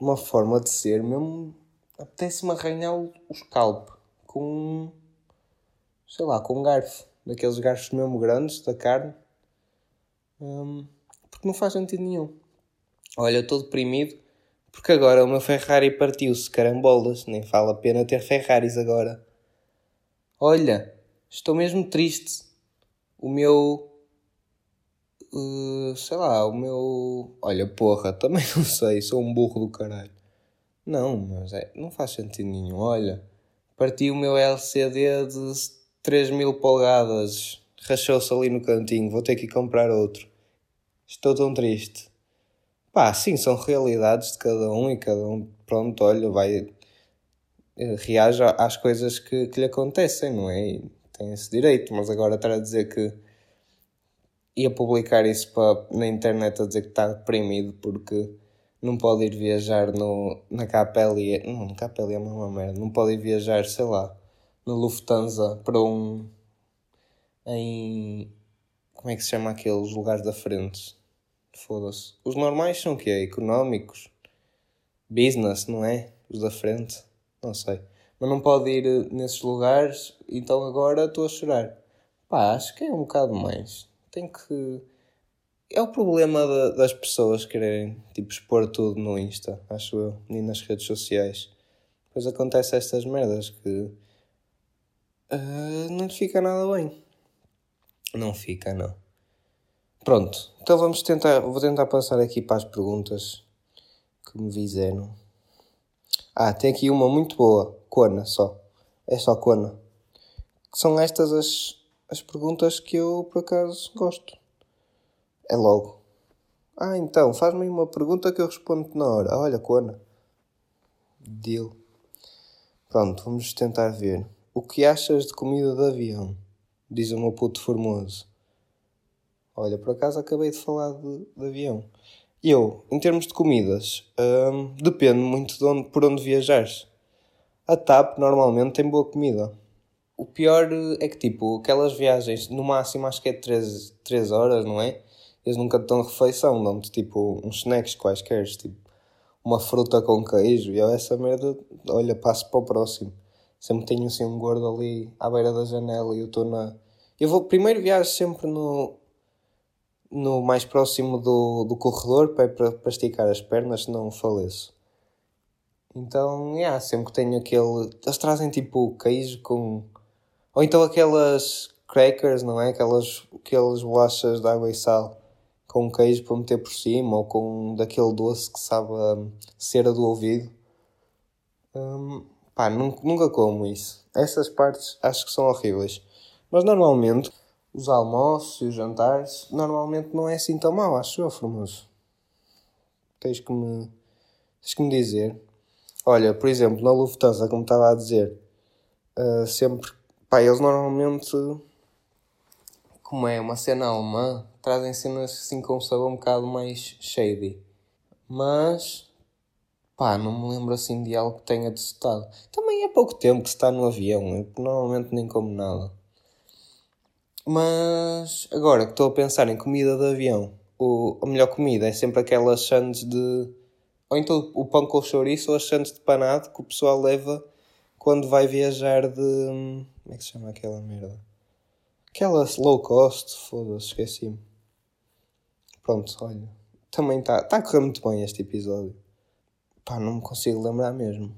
uma 0.00 0.16
forma 0.16 0.60
de 0.60 0.70
ser 0.70 1.02
mesmo. 1.02 1.54
Apetece-me 2.02 2.50
arranhar 2.50 2.94
o, 2.94 3.12
scalp 3.32 3.90
com. 4.26 4.90
sei 6.08 6.26
lá, 6.26 6.40
com 6.40 6.58
um 6.58 6.62
garfo. 6.62 7.06
Daqueles 7.24 7.60
garfos 7.60 7.90
mesmo 7.90 8.18
grandes 8.18 8.60
da 8.60 8.74
carne. 8.74 9.14
Hum, 10.40 10.84
porque 11.30 11.46
não 11.46 11.54
faz 11.54 11.74
sentido 11.74 12.02
nenhum. 12.02 12.36
Olha, 13.16 13.36
eu 13.36 13.42
estou 13.42 13.62
deprimido 13.62 14.18
porque 14.72 14.90
agora 14.90 15.22
o 15.22 15.28
meu 15.28 15.40
Ferrari 15.40 15.90
partiu-se, 15.92 16.50
carambolas. 16.50 17.26
Nem 17.26 17.42
vale 17.42 17.70
a 17.70 17.74
pena 17.74 18.04
ter 18.04 18.20
Ferraris 18.20 18.76
agora. 18.76 19.24
Olha, 20.40 20.92
estou 21.30 21.54
mesmo 21.54 21.88
triste. 21.88 22.46
O 23.16 23.28
meu. 23.28 23.88
Uh, 25.32 25.94
sei 25.94 26.16
lá, 26.16 26.44
o 26.46 26.52
meu. 26.52 27.36
Olha, 27.40 27.64
porra, 27.64 28.10
também 28.18 28.42
não 28.56 28.64
sei, 28.64 29.00
sou 29.00 29.22
um 29.22 29.32
burro 29.32 29.60
do 29.60 29.68
caralho. 29.68 30.21
Não, 30.84 31.16
mas 31.16 31.52
é, 31.52 31.70
não 31.74 31.90
faz 31.90 32.12
sentido 32.12 32.48
nenhum. 32.48 32.76
Olha, 32.76 33.22
parti 33.76 34.10
o 34.10 34.16
meu 34.16 34.36
LCD 34.36 35.26
de 35.26 35.52
3 36.02 36.30
mil 36.30 36.54
polegadas, 36.54 37.62
rachou-se 37.82 38.32
ali 38.32 38.50
no 38.50 38.60
cantinho, 38.60 39.10
vou 39.10 39.22
ter 39.22 39.36
que 39.36 39.46
comprar 39.46 39.90
outro. 39.90 40.28
Estou 41.06 41.34
tão 41.34 41.54
triste. 41.54 42.10
Pá, 42.92 43.12
sim, 43.14 43.36
são 43.36 43.56
realidades 43.56 44.32
de 44.32 44.38
cada 44.38 44.70
um 44.70 44.90
e 44.90 44.96
cada 44.96 45.20
um, 45.26 45.48
pronto, 45.66 46.04
olha, 46.04 46.28
vai. 46.30 46.68
Eh, 47.76 47.96
reage 47.98 48.42
às 48.42 48.76
coisas 48.76 49.18
que, 49.18 49.46
que 49.48 49.60
lhe 49.60 49.66
acontecem, 49.66 50.32
não 50.32 50.50
é? 50.50 50.68
E 50.68 50.90
tem 51.12 51.32
esse 51.32 51.50
direito, 51.50 51.94
mas 51.94 52.10
agora 52.10 52.34
estar 52.34 52.50
a 52.50 52.58
dizer 52.58 52.88
que 52.88 53.12
ia 54.56 54.70
publicar 54.70 55.24
isso 55.26 55.52
para, 55.52 55.86
na 55.90 56.06
internet 56.06 56.60
a 56.60 56.66
dizer 56.66 56.82
que 56.82 56.88
está 56.88 57.08
deprimido 57.08 57.72
porque 57.80 58.30
não 58.82 58.98
pode 58.98 59.24
ir 59.24 59.36
viajar 59.36 59.92
no, 59.92 60.42
na 60.50 60.66
KPLE. 60.66 61.44
Não, 61.46 61.68
na 61.68 61.74
KPLE 61.74 62.14
é 62.14 62.18
uma 62.18 62.50
merda. 62.50 62.80
Não 62.80 62.90
pode 62.90 63.12
ir 63.12 63.18
viajar, 63.18 63.64
sei 63.64 63.84
lá, 63.84 64.14
no 64.66 64.74
Lufthansa 64.74 65.60
para 65.64 65.80
um. 65.80 66.28
em. 67.46 68.32
Como 68.92 69.10
é 69.10 69.16
que 69.16 69.22
se 69.22 69.30
chama 69.30 69.50
aqueles 69.50 69.92
lugares 69.92 70.22
da 70.22 70.32
frente? 70.32 70.96
Foda-se. 71.56 72.14
Os 72.24 72.34
normais 72.34 72.80
são 72.80 72.94
o 72.94 72.96
quê? 72.96 73.10
Económicos? 73.30 74.10
Business, 75.08 75.66
não 75.66 75.84
é? 75.84 76.12
Os 76.28 76.40
da 76.40 76.50
frente? 76.50 77.02
Não 77.42 77.54
sei. 77.54 77.80
Mas 78.18 78.30
não 78.30 78.40
pode 78.40 78.70
ir 78.70 79.12
nesses 79.12 79.42
lugares, 79.42 80.16
então 80.28 80.64
agora 80.64 81.04
estou 81.06 81.26
a 81.26 81.28
chorar. 81.28 81.76
Pá, 82.28 82.54
acho 82.54 82.74
que 82.76 82.84
é 82.84 82.92
um 82.92 82.98
bocado 82.98 83.34
mais. 83.34 83.88
Tem 84.10 84.28
que. 84.28 84.80
É 85.74 85.80
o 85.80 85.88
problema 85.88 86.46
de, 86.46 86.76
das 86.76 86.92
pessoas 86.92 87.46
quererem 87.46 87.96
tipo, 88.12 88.30
expor 88.30 88.66
tudo 88.66 89.00
no 89.00 89.18
Insta, 89.18 89.58
acho 89.70 89.96
eu, 89.98 90.16
e 90.28 90.42
nas 90.42 90.60
redes 90.60 90.86
sociais. 90.86 91.50
Depois 92.08 92.26
acontece 92.26 92.76
estas 92.76 93.06
merdas 93.06 93.48
que. 93.48 93.90
Uh, 95.32 95.90
não 95.90 96.10
fica 96.10 96.42
nada 96.42 96.70
bem. 96.74 97.02
Não 98.14 98.34
fica, 98.34 98.74
não. 98.74 98.94
Pronto, 100.04 100.52
então 100.60 100.76
vamos 100.76 101.00
tentar, 101.02 101.40
vou 101.40 101.58
tentar 101.58 101.86
passar 101.86 102.20
aqui 102.20 102.42
para 102.42 102.56
as 102.56 102.64
perguntas 102.64 103.42
que 104.30 104.38
me 104.38 104.52
fizeram. 104.52 105.14
Ah, 106.34 106.52
tem 106.52 106.70
aqui 106.70 106.90
uma 106.90 107.08
muito 107.08 107.34
boa, 107.36 107.78
Cona 107.88 108.26
só. 108.26 108.60
É 109.06 109.16
só 109.16 109.36
Cona. 109.36 109.74
São 110.74 111.00
estas 111.00 111.32
as, 111.32 111.76
as 112.10 112.20
perguntas 112.20 112.78
que 112.78 112.96
eu 112.96 113.26
por 113.32 113.38
acaso 113.38 113.90
gosto. 113.94 114.41
É 115.50 115.56
logo. 115.56 116.00
Ah, 116.76 116.96
então, 116.96 117.34
faz-me 117.34 117.68
uma 117.68 117.86
pergunta 117.86 118.32
que 118.32 118.40
eu 118.40 118.46
respondo 118.46 118.90
na 118.94 119.06
hora. 119.06 119.36
Olha, 119.36 119.58
Cona. 119.58 120.00
Deal. 121.20 121.72
Pronto, 122.88 123.24
vamos 123.24 123.52
tentar 123.52 123.90
ver. 123.90 124.26
O 124.54 124.60
que 124.60 124.84
achas 124.84 125.26
de 125.26 125.32
comida 125.32 125.74
de 125.74 125.84
avião? 125.84 126.36
Diz 126.90 127.10
o 127.10 127.18
meu 127.18 127.32
puto 127.32 127.60
formoso. 127.60 128.26
Olha, 129.54 129.78
por 129.78 129.90
acaso 129.90 130.18
acabei 130.18 130.50
de 130.50 130.58
falar 130.58 130.92
de, 130.92 131.26
de 131.36 131.46
avião. 131.46 131.84
Eu, 132.42 132.84
em 132.90 132.98
termos 132.98 133.26
de 133.26 133.32
comidas, 133.32 134.10
hum, 134.18 134.74
depende 134.82 135.20
muito 135.20 135.56
de 135.56 135.64
onde, 135.64 135.88
por 135.90 136.04
onde 136.04 136.22
viajares. 136.22 136.88
A 137.66 137.76
TAP 137.76 138.18
normalmente 138.18 138.74
tem 138.74 138.90
boa 138.90 139.04
comida. 139.04 139.52
O 140.16 140.26
pior 140.26 140.68
é 141.00 141.08
que, 141.08 141.16
tipo, 141.16 141.58
aquelas 141.58 141.92
viagens, 141.92 142.48
no 142.48 142.64
máximo 142.64 143.06
acho 143.06 143.22
que 143.22 143.28
é 143.28 143.32
3, 143.32 143.96
3 144.02 144.32
horas, 144.32 144.64
não 144.64 144.80
é? 144.82 145.00
Eles 145.44 145.56
nunca 145.56 145.78
te 145.78 145.86
dão 145.86 146.02
refeição, 146.02 146.62
dão-te 146.62 146.90
tipo 146.90 147.40
uns 147.44 147.56
snacks 147.56 147.96
quaisquer, 147.96 148.44
tipo 148.46 148.76
uma 149.44 149.58
fruta 149.58 150.00
com 150.00 150.24
queijo. 150.24 150.72
E 150.72 150.78
eu 150.78 150.90
essa 150.90 151.16
merda, 151.16 151.56
olha, 151.88 152.14
passo 152.14 152.48
para 152.50 152.60
o 152.60 152.64
próximo. 152.64 153.12
Sempre 153.58 153.86
tenho 153.86 154.06
assim 154.06 154.24
um 154.24 154.38
gordo 154.38 154.66
ali 154.68 155.12
à 155.18 155.28
beira 155.30 155.52
da 155.52 155.64
janela 155.64 156.14
e 156.14 156.20
eu 156.20 156.26
estou 156.26 156.44
na. 156.44 156.74
Eu 157.18 157.28
vou, 157.28 157.44
primeiro 157.44 157.82
viajo 157.82 158.10
sempre 158.10 158.46
no, 158.46 158.94
no 160.10 160.42
mais 160.42 160.64
próximo 160.64 161.18
do, 161.18 161.64
do 161.64 161.76
corredor 161.76 162.34
para, 162.34 162.48
para, 162.48 162.72
para 162.72 162.90
esticar 162.90 163.28
as 163.28 163.40
pernas, 163.40 163.84
senão 163.84 164.10
faleço. 164.10 164.72
Então, 165.94 166.56
yeah, 166.56 166.80
sempre 166.80 167.06
que 167.06 167.12
tenho 167.12 167.38
aquele. 167.38 167.90
Eles 168.04 168.18
trazem 168.18 168.50
tipo 168.50 168.96
queijo 168.96 169.42
com. 169.42 169.84
Ou 170.54 170.62
então 170.62 170.82
aquelas 170.82 171.70
crackers, 171.88 172.42
não 172.42 172.60
é? 172.60 172.70
Aquelas, 172.70 173.26
aquelas 173.34 173.82
bolachas 173.82 174.40
de 174.40 174.48
água 174.48 174.70
e 174.70 174.74
sal 174.74 175.21
com 175.72 175.90
queijo 175.90 176.22
para 176.24 176.36
meter 176.36 176.58
por 176.58 176.70
cima 176.70 177.16
ou 177.16 177.24
com 177.24 177.74
daquele 177.74 178.12
doce 178.12 178.52
que 178.52 178.60
sabe 178.60 178.92
a 178.92 179.16
cera 179.56 179.90
do 179.90 180.02
ouvido. 180.02 180.50
Hum, 181.74 182.26
pá, 182.54 182.68
nunca, 182.68 183.00
nunca 183.02 183.30
como 183.30 183.64
isso. 183.64 184.06
Essas 184.14 184.50
partes 184.50 184.98
acho 185.02 185.24
que 185.24 185.32
são 185.32 185.46
horríveis. 185.46 186.02
Mas 186.50 186.62
normalmente, 186.62 187.32
os 187.72 187.88
almoços 187.88 188.60
e 188.60 188.64
os 188.66 188.74
jantares, 188.74 189.46
normalmente 189.50 190.14
não 190.14 190.28
é 190.28 190.34
assim 190.34 190.58
tão 190.58 190.72
mal, 190.72 190.94
acho 190.94 191.22
eu, 191.22 191.30
Formoso. 191.30 191.88
Tens 193.18 193.40
que 193.40 193.50
me, 193.50 193.90
tens 194.60 194.74
que 194.74 194.82
me 194.82 194.90
dizer. 194.90 195.40
Olha, 196.04 196.34
por 196.34 196.50
exemplo, 196.50 196.84
na 196.84 196.92
Lufthansa, 196.92 197.48
como 197.48 197.62
estava 197.62 197.92
a 197.92 197.94
dizer, 197.94 198.38
uh, 199.18 199.46
sempre, 199.46 199.90
pá, 200.28 200.42
eles 200.42 200.60
normalmente, 200.60 201.34
como 203.12 203.28
é 203.28 203.38
uma 203.38 203.56
cena 203.56 203.88
alemã, 203.88 204.46
trazem 204.62 204.94
cenas 204.94 205.32
assim 205.32 205.60
com 205.60 205.76
um 205.76 205.80
sabor 205.82 206.08
um 206.08 206.14
bocado 206.14 206.46
mais 206.46 206.96
shady. 206.98 207.62
Mas, 208.26 209.06
pá, 209.94 210.16
não 210.16 210.32
me 210.40 210.56
lembro 210.56 210.72
assim 210.72 211.02
de 211.02 211.14
algo 211.14 211.36
que 211.36 211.42
tenha 211.44 211.70
testado. 211.70 212.26
Também 212.50 212.84
é 212.84 212.88
pouco 212.88 213.12
tempo 213.12 213.42
que 213.42 213.50
se 213.50 213.56
está 213.56 213.70
no 213.70 213.84
avião, 213.84 214.26
eu 214.34 214.50
normalmente 214.56 215.14
nem 215.14 215.28
como 215.28 215.50
nada. 215.50 215.92
Mas, 217.46 218.48
agora 218.50 218.86
que 218.86 218.92
estou 218.92 219.08
a 219.08 219.14
pensar 219.14 219.46
em 219.46 219.58
comida 219.58 219.98
de 219.98 220.06
avião, 220.06 220.54
o, 220.78 221.18
a 221.20 221.26
melhor 221.26 221.48
comida 221.48 221.86
é 221.86 221.92
sempre 221.92 222.18
aquelas 222.18 222.62
sandes 222.62 223.04
de. 223.04 223.50
Ou 224.08 224.16
então 224.16 224.50
o 224.54 224.64
pão 224.64 224.86
com 224.86 225.02
chouriço 225.02 225.50
ou 225.50 225.58
as 225.58 225.68
sandes 225.68 225.92
de 225.92 226.00
panado 226.00 226.50
que 226.50 226.62
o 226.62 226.64
pessoal 226.64 226.98
leva 226.98 227.44
quando 227.98 228.26
vai 228.26 228.46
viajar 228.46 229.06
de. 229.06 229.20
Como 230.02 230.14
é 230.14 230.16
que 230.16 230.24
se 230.24 230.30
chama 230.30 230.48
aquela 230.48 230.80
merda? 230.80 231.31
Aquela 232.14 232.46
low 232.58 232.78
cost, 232.80 233.48
foda-se, 233.48 233.86
esqueci-me. 233.86 234.38
Pronto, 235.82 236.14
olha. 236.20 236.46
Também 236.90 237.20
está 237.20 237.42
tá 237.42 237.56
a 237.56 237.62
correr 237.62 237.80
muito 237.80 238.02
bem 238.06 238.22
este 238.22 238.42
episódio. 238.42 238.94
Pá, 239.82 239.98
não 239.98 240.16
me 240.16 240.20
consigo 240.20 240.62
lembrar 240.62 240.92
mesmo. 240.92 241.34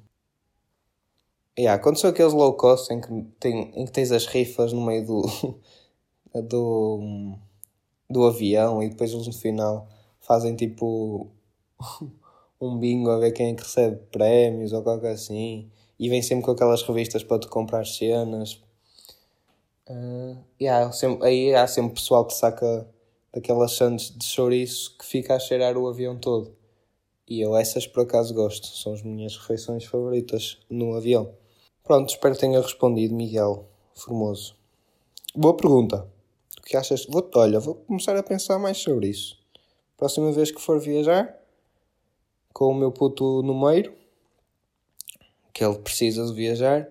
Yeah, 1.56 1.80
quando 1.80 2.00
são 2.00 2.10
aqueles 2.10 2.32
low 2.32 2.54
cost 2.54 2.92
em 2.92 3.00
que, 3.00 3.22
tem, 3.38 3.70
em 3.76 3.84
que 3.84 3.92
tens 3.92 4.10
as 4.10 4.26
rifas 4.26 4.72
no 4.72 4.84
meio 4.84 5.06
do, 5.06 5.22
do, 6.42 7.36
do 8.10 8.24
avião 8.24 8.82
e 8.82 8.88
depois 8.88 9.12
eles 9.12 9.28
no 9.28 9.32
final 9.32 9.88
fazem 10.20 10.56
tipo 10.56 11.30
um 12.60 12.76
bingo 12.80 13.10
a 13.10 13.18
ver 13.18 13.30
quem 13.30 13.52
é 13.52 13.54
que 13.54 13.62
recebe 13.62 13.96
prémios 14.10 14.72
ou 14.72 14.82
qualquer 14.82 15.12
assim 15.12 15.70
e 16.00 16.08
vem 16.08 16.20
sempre 16.20 16.44
com 16.44 16.50
aquelas 16.50 16.82
revistas 16.82 17.22
para 17.22 17.38
tu 17.38 17.48
comprar 17.48 17.86
cenas. 17.86 18.63
Uh, 19.88 20.38
yeah, 20.58 20.90
sempre, 20.92 21.26
aí 21.26 21.54
há 21.54 21.66
sempre 21.66 21.94
pessoal 21.94 22.24
que 22.26 22.32
saca 22.32 22.88
daquelas 23.32 23.72
sandes 23.72 24.16
de 24.16 24.24
chouriço 24.24 24.96
que 24.96 25.04
fica 25.04 25.34
a 25.34 25.38
cheirar 25.38 25.76
o 25.76 25.86
avião 25.86 26.16
todo. 26.16 26.56
E 27.28 27.40
eu 27.40 27.56
essas 27.56 27.86
por 27.86 28.02
acaso 28.02 28.32
gosto, 28.32 28.66
são 28.66 28.92
as 28.92 29.02
minhas 29.02 29.36
refeições 29.36 29.84
favoritas 29.84 30.58
no 30.70 30.94
avião. 30.94 31.34
Pronto, 31.82 32.10
espero 32.10 32.34
que 32.34 32.40
tenha 32.40 32.60
respondido, 32.60 33.14
Miguel 33.14 33.68
Formoso. 33.94 34.56
Boa 35.34 35.56
pergunta. 35.56 36.06
O 36.58 36.62
que 36.62 36.76
achas? 36.76 37.04
Vou, 37.06 37.28
olha, 37.34 37.60
vou 37.60 37.74
começar 37.74 38.16
a 38.16 38.22
pensar 38.22 38.58
mais 38.58 38.78
sobre 38.78 39.08
isso. 39.08 39.38
Próxima 39.96 40.32
vez 40.32 40.50
que 40.50 40.60
for 40.60 40.80
viajar, 40.80 41.38
com 42.52 42.68
o 42.68 42.74
meu 42.74 42.90
puto 42.90 43.42
no 43.42 43.54
meio, 43.54 43.94
que 45.52 45.64
ele 45.64 45.78
precisa 45.78 46.24
de 46.26 46.32
viajar, 46.32 46.88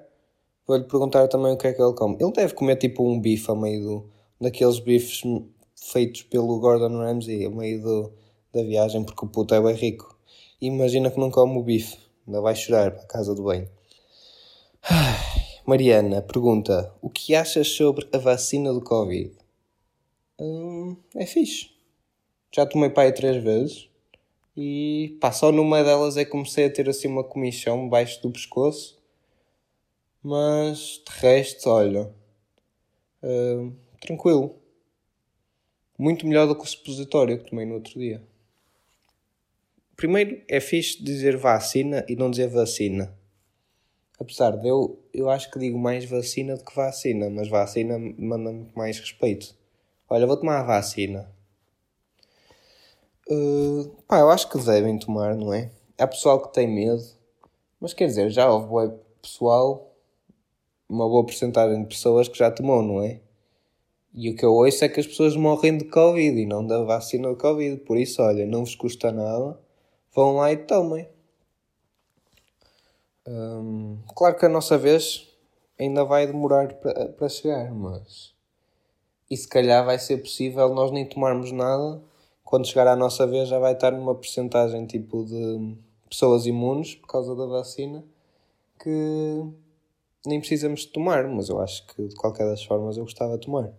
vou-lhe 0.68 0.84
perguntar 0.84 1.28
também 1.28 1.54
o 1.54 1.58
que 1.58 1.68
é 1.68 1.74
que 1.74 1.82
ele 1.82 1.94
come. 1.94 2.18
Ele 2.20 2.32
deve 2.32 2.54
comer 2.54 2.78
tipo 2.78 3.08
um 3.08 3.20
bife 3.20 3.50
a 3.52 3.56
meio 3.56 3.84
do, 3.84 4.10
daqueles 4.40 4.80
bifes 4.80 5.22
feitos 5.76 6.24
pelo 6.24 6.60
Gordon 6.60 6.98
Ramsay 6.98 7.46
a 7.46 7.50
meio 7.50 7.82
do, 7.82 8.14
da 8.54 8.64
viagem, 8.64 9.04
porque 9.04 9.26
o 9.26 9.30
puto 9.30 9.54
é 9.54 9.62
bem 9.62 9.76
rico. 9.76 10.18
Imagina 10.62 11.12
que 11.12 11.20
não 11.20 11.30
come 11.30 11.58
o 11.58 11.64
bife, 11.64 11.98
ainda 12.26 12.42
vai 12.42 12.56
chorar 12.56 12.92
para 12.92 13.04
a 13.04 13.08
casa 13.08 13.36
do 13.36 13.44
bem. 13.44 13.68
Mariana 15.66 16.22
pergunta: 16.22 16.94
O 17.02 17.10
que 17.10 17.36
achas 17.36 17.68
sobre 17.70 18.08
a 18.12 18.18
vacina 18.18 18.74
do 18.74 18.82
Covid? 18.82 19.32
Hum, 20.40 20.96
é 21.16 21.26
fixe. 21.26 21.70
Já 22.54 22.66
tomei 22.66 22.90
pai 22.90 23.12
três 23.12 23.42
vezes 23.42 23.90
e 24.56 25.18
pá, 25.20 25.32
só 25.32 25.52
numa 25.52 25.84
delas 25.84 26.18
é 26.18 26.26
que 26.26 26.32
comecei 26.32 26.66
a 26.66 26.70
ter 26.70 26.88
assim 26.88 27.08
uma 27.08 27.24
comichão 27.24 27.90
baixo 27.90 28.22
do 28.22 28.32
pescoço. 28.32 29.02
Mas 30.24 31.04
de 31.06 31.20
resto, 31.20 31.70
olha, 31.70 32.10
hum, 33.22 33.76
tranquilo. 34.00 34.56
Muito 36.00 36.26
melhor 36.26 36.48
do 36.48 36.56
que 36.56 36.64
o 36.64 36.68
supositório 36.68 37.38
que 37.38 37.50
tomei 37.50 37.66
no 37.66 37.76
outro 37.76 38.00
dia. 38.00 38.24
Primeiro, 39.96 40.42
é 40.48 40.60
fixe 40.60 41.04
dizer 41.04 41.38
vacina 41.38 42.06
e 42.08 42.16
não 42.16 42.32
dizer 42.32 42.48
vacina. 42.48 43.14
Apesar 44.20 44.52
de 44.52 44.68
eu, 44.68 45.00
eu 45.14 45.30
acho 45.30 45.52
que 45.52 45.60
digo 45.60 45.78
mais 45.78 46.06
vacina 46.06 46.56
do 46.56 46.64
que 46.64 46.76
vacina, 46.76 47.30
mas 47.30 47.50
vacina 47.50 48.00
manda-me 48.00 48.72
mais 48.76 49.00
respeito. 49.00 49.56
Olha, 50.10 50.26
vou 50.26 50.38
tomar 50.38 50.60
a 50.60 50.64
vacina. 50.64 51.30
Uh, 53.30 53.90
pá, 54.08 54.20
eu 54.20 54.30
acho 54.30 54.50
que 54.50 54.58
devem 54.60 54.98
tomar, 54.98 55.36
não 55.36 55.54
é? 55.54 55.72
Há 55.98 56.08
pessoal 56.08 56.42
que 56.42 56.54
tem 56.54 56.68
medo, 56.68 57.04
mas 57.80 57.94
quer 57.94 58.08
dizer, 58.08 58.30
já 58.30 58.50
houve 58.52 58.94
pessoal, 59.22 59.93
uma 60.90 61.08
boa 61.08 61.26
porcentagem 61.26 61.82
de 61.82 61.88
pessoas 61.88 62.28
que 62.28 62.38
já 62.38 62.52
tomou, 62.52 62.82
não 62.82 63.02
é? 63.02 63.20
E 64.14 64.30
o 64.30 64.36
que 64.36 64.46
eu 64.46 64.54
ouço 64.54 64.86
é 64.86 64.90
que 64.90 65.00
as 65.00 65.08
pessoas 65.08 65.36
morrem 65.36 65.78
de 65.78 65.86
Covid 65.86 66.40
e 66.40 66.46
não 66.46 66.66
da 66.66 66.84
vacina 66.84 67.30
do 67.30 67.36
Covid. 67.36 67.78
Por 67.82 67.98
isso, 67.98 68.22
olha, 68.22 68.46
não 68.46 68.64
vos 68.64 68.76
custa 68.76 69.12
nada. 69.12 69.60
Vão 70.14 70.36
lá 70.36 70.52
e 70.52 70.58
tomem. 70.58 71.10
Hum, 73.28 73.98
claro 74.16 74.38
que 74.38 74.46
a 74.46 74.50
nossa 74.50 74.78
vez 74.78 75.28
ainda 75.80 76.04
vai 76.04 76.28
demorar 76.28 76.72
para 76.74 77.30
chegar, 77.30 77.74
mas. 77.74 78.34
E 79.32 79.36
se 79.36 79.48
calhar 79.48 79.84
vai 79.84 79.98
ser 79.98 80.18
possível 80.18 80.74
nós 80.74 80.92
nem 80.92 81.08
tomarmos 81.08 81.52
nada. 81.52 82.00
Quando 82.44 82.68
chegar 82.68 82.88
à 82.88 82.96
nossa 82.96 83.26
vez 83.26 83.50
já 83.50 83.58
vai 83.58 83.74
estar 83.74 83.92
numa 83.92 84.14
porcentagem 84.14 84.86
tipo 84.86 85.26
de 85.26 85.76
pessoas 86.08 86.46
imunes 86.46 86.94
por 86.94 87.08
causa 87.08 87.36
da 87.36 87.48
vacina 87.48 88.04
que 88.80 89.44
nem 90.26 90.40
precisamos 90.40 90.82
de 90.82 90.88
tomar, 90.88 91.28
mas 91.28 91.50
eu 91.50 91.60
acho 91.60 91.86
que 91.88 92.08
de 92.08 92.16
qualquer 92.16 92.46
das 92.46 92.64
formas 92.64 92.98
eu 92.98 93.04
gostava 93.04 93.38
de 93.38 93.46
tomar 93.46 93.74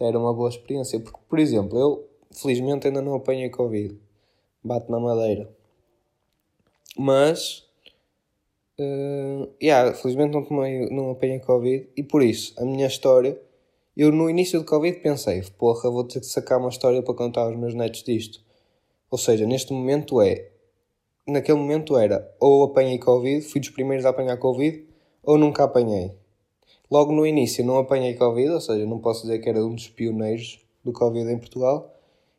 era 0.00 0.18
uma 0.18 0.32
boa 0.32 0.48
experiência. 0.48 0.98
Porque, 1.00 1.18
por 1.28 1.38
exemplo, 1.38 1.78
eu 1.78 2.08
felizmente 2.30 2.86
ainda 2.86 3.00
não 3.00 3.14
apanhei 3.14 3.50
Covid. 3.50 3.98
Bate 4.62 4.90
na 4.90 5.00
madeira. 5.00 5.50
Mas, 6.96 7.66
uh, 8.78 9.48
yeah, 9.62 9.94
felizmente 9.94 10.32
não, 10.32 10.44
tomei, 10.44 10.88
não 10.90 11.10
apanhei 11.10 11.40
Covid. 11.40 11.88
E 11.96 12.02
por 12.02 12.22
isso, 12.22 12.54
a 12.58 12.64
minha 12.64 12.86
história, 12.86 13.40
eu 13.96 14.12
no 14.12 14.28
início 14.28 14.58
do 14.58 14.64
Covid 14.64 15.00
pensei, 15.00 15.42
porra, 15.58 15.90
vou 15.90 16.04
ter 16.04 16.20
que 16.20 16.26
sacar 16.26 16.58
uma 16.58 16.68
história 16.68 17.02
para 17.02 17.14
contar 17.14 17.42
aos 17.42 17.56
meus 17.56 17.74
netos 17.74 18.02
disto. 18.02 18.40
Ou 19.10 19.18
seja, 19.18 19.46
neste 19.46 19.72
momento 19.72 20.22
é, 20.22 20.50
naquele 21.26 21.58
momento 21.58 21.98
era, 21.98 22.34
ou 22.40 22.64
apanhei 22.64 22.98
Covid, 22.98 23.42
fui 23.42 23.60
dos 23.60 23.70
primeiros 23.70 24.06
a 24.06 24.10
apanhar 24.10 24.38
Covid, 24.38 24.86
ou 25.22 25.38
nunca 25.38 25.64
apanhei. 25.64 26.12
Logo 26.90 27.12
no 27.12 27.26
início 27.26 27.64
não 27.64 27.78
apanhei 27.78 28.14
Covid, 28.14 28.50
ou 28.50 28.60
seja, 28.60 28.84
não 28.84 28.98
posso 28.98 29.22
dizer 29.22 29.38
que 29.38 29.48
era 29.48 29.64
um 29.64 29.74
dos 29.74 29.88
pioneiros 29.88 30.60
do 30.84 30.92
Covid 30.92 31.30
em 31.30 31.38
Portugal. 31.38 31.90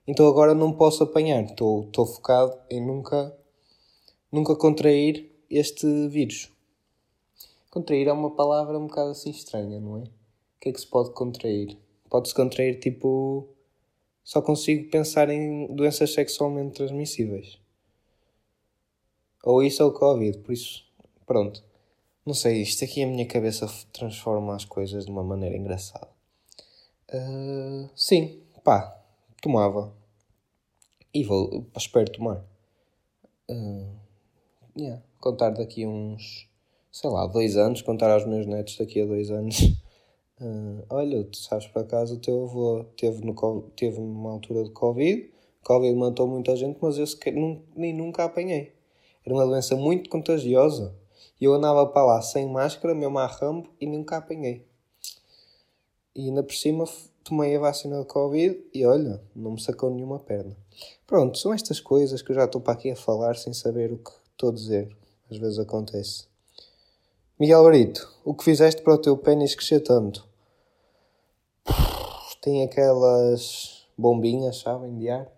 Então 0.05 0.27
agora 0.27 0.53
não 0.53 0.73
posso 0.73 1.03
apanhar. 1.03 1.43
Estou, 1.43 1.85
estou 1.85 2.05
focado 2.05 2.57
em 2.69 2.85
nunca, 2.85 3.35
nunca 4.31 4.55
contrair 4.55 5.31
este 5.49 6.07
vírus. 6.07 6.51
Contrair 7.71 8.07
é 8.07 8.13
uma 8.13 8.29
palavra 8.29 8.77
um 8.77 8.85
bocado 8.85 9.11
assim 9.11 9.31
estranha, 9.31 9.79
não 9.79 9.97
é? 9.97 10.01
O 10.01 10.09
que 10.59 10.69
é 10.69 10.71
que 10.71 10.79
se 10.79 10.87
pode 10.87 11.11
contrair? 11.11 11.77
Pode-se 12.09 12.35
contrair 12.35 12.79
tipo. 12.79 13.47
Só 14.23 14.41
consigo 14.41 14.89
pensar 14.89 15.29
em 15.29 15.67
doenças 15.73 16.13
sexualmente 16.13 16.75
transmissíveis. 16.75 17.59
Ou 19.43 19.63
isso 19.63 19.81
é 19.81 19.85
o 19.85 19.91
Covid, 19.91 20.37
por 20.37 20.53
isso. 20.53 20.85
Pronto. 21.25 21.63
Não 22.25 22.33
sei, 22.33 22.61
isto 22.61 22.85
aqui 22.85 23.03
a 23.03 23.07
minha 23.07 23.27
cabeça 23.27 23.67
transforma 23.91 24.55
as 24.55 24.63
coisas 24.63 25.05
de 25.05 25.11
uma 25.11 25.23
maneira 25.23 25.57
engraçada. 25.57 26.07
Uh, 27.13 27.89
sim, 27.95 28.41
pá, 28.63 28.97
tomava. 29.41 29.93
E 31.13 31.21
vou, 31.21 31.67
espero 31.77 32.09
tomar. 32.09 32.45
Uh, 33.51 33.87
yeah, 34.77 35.03
contar 35.19 35.49
daqui 35.49 35.85
uns, 35.85 36.47
sei 36.89 37.09
lá, 37.09 37.27
dois 37.27 37.57
anos, 37.57 37.81
contar 37.81 38.09
aos 38.09 38.25
meus 38.25 38.47
netos 38.47 38.77
daqui 38.77 39.01
a 39.01 39.05
dois 39.05 39.29
anos. 39.29 39.59
Uh, 40.39 40.85
olha, 40.89 41.25
tu 41.25 41.37
sabes 41.37 41.67
para 41.67 41.83
casa, 41.83 42.13
o 42.13 42.19
teu 42.19 42.45
avô 42.45 42.85
teve, 42.95 43.21
no, 43.25 43.61
teve 43.75 43.99
uma 43.99 44.31
altura 44.31 44.63
de 44.63 44.71
Covid, 44.71 45.29
Covid 45.61 45.93
matou 45.95 46.27
muita 46.27 46.55
gente, 46.55 46.77
mas 46.81 46.97
eu 46.97 47.05
sequer, 47.05 47.33
nem 47.75 47.93
nunca 47.93 48.23
apanhei. 48.23 48.73
Era 49.25 49.35
uma 49.35 49.45
doença 49.45 49.75
muito 49.75 50.09
contagiosa. 50.09 51.02
E 51.43 51.45
eu 51.45 51.53
andava 51.53 51.85
para 51.85 52.05
lá 52.05 52.21
sem 52.21 52.47
máscara, 52.47 52.95
mesmo 52.95 53.19
a 53.19 53.27
rambo, 53.27 53.67
e 53.77 53.85
nunca 53.85 54.15
apanhei. 54.15 54.65
E 56.15 56.29
ainda 56.29 56.41
por 56.41 56.55
cima 56.55 56.85
tomei 57.21 57.53
a 57.57 57.59
vacina 57.59 57.99
de 57.99 58.05
Covid 58.05 58.65
e 58.73 58.85
olha, 58.85 59.21
não 59.35 59.51
me 59.51 59.61
sacou 59.61 59.91
nenhuma 59.91 60.19
perna. 60.19 60.55
Pronto, 61.05 61.37
são 61.37 61.53
estas 61.53 61.81
coisas 61.81 62.21
que 62.21 62.31
eu 62.31 62.35
já 62.35 62.45
estou 62.45 62.61
para 62.61 62.71
aqui 62.71 62.91
a 62.91 62.95
falar 62.95 63.35
sem 63.35 63.51
saber 63.51 63.91
o 63.91 63.97
que 63.97 64.11
estou 64.31 64.51
a 64.51 64.53
dizer. 64.53 64.95
Às 65.29 65.37
vezes 65.37 65.59
acontece. 65.59 66.27
Miguel 67.37 67.65
Brito, 67.65 68.09
o 68.23 68.33
que 68.33 68.45
fizeste 68.45 68.81
para 68.81 68.93
o 68.93 68.97
teu 68.97 69.17
pênis 69.17 69.53
crescer 69.53 69.81
tanto? 69.81 70.25
Tem 72.41 72.63
aquelas 72.63 73.85
bombinhas, 73.97 74.59
sabem, 74.59 74.95
de 74.95 75.09
ar. 75.09 75.29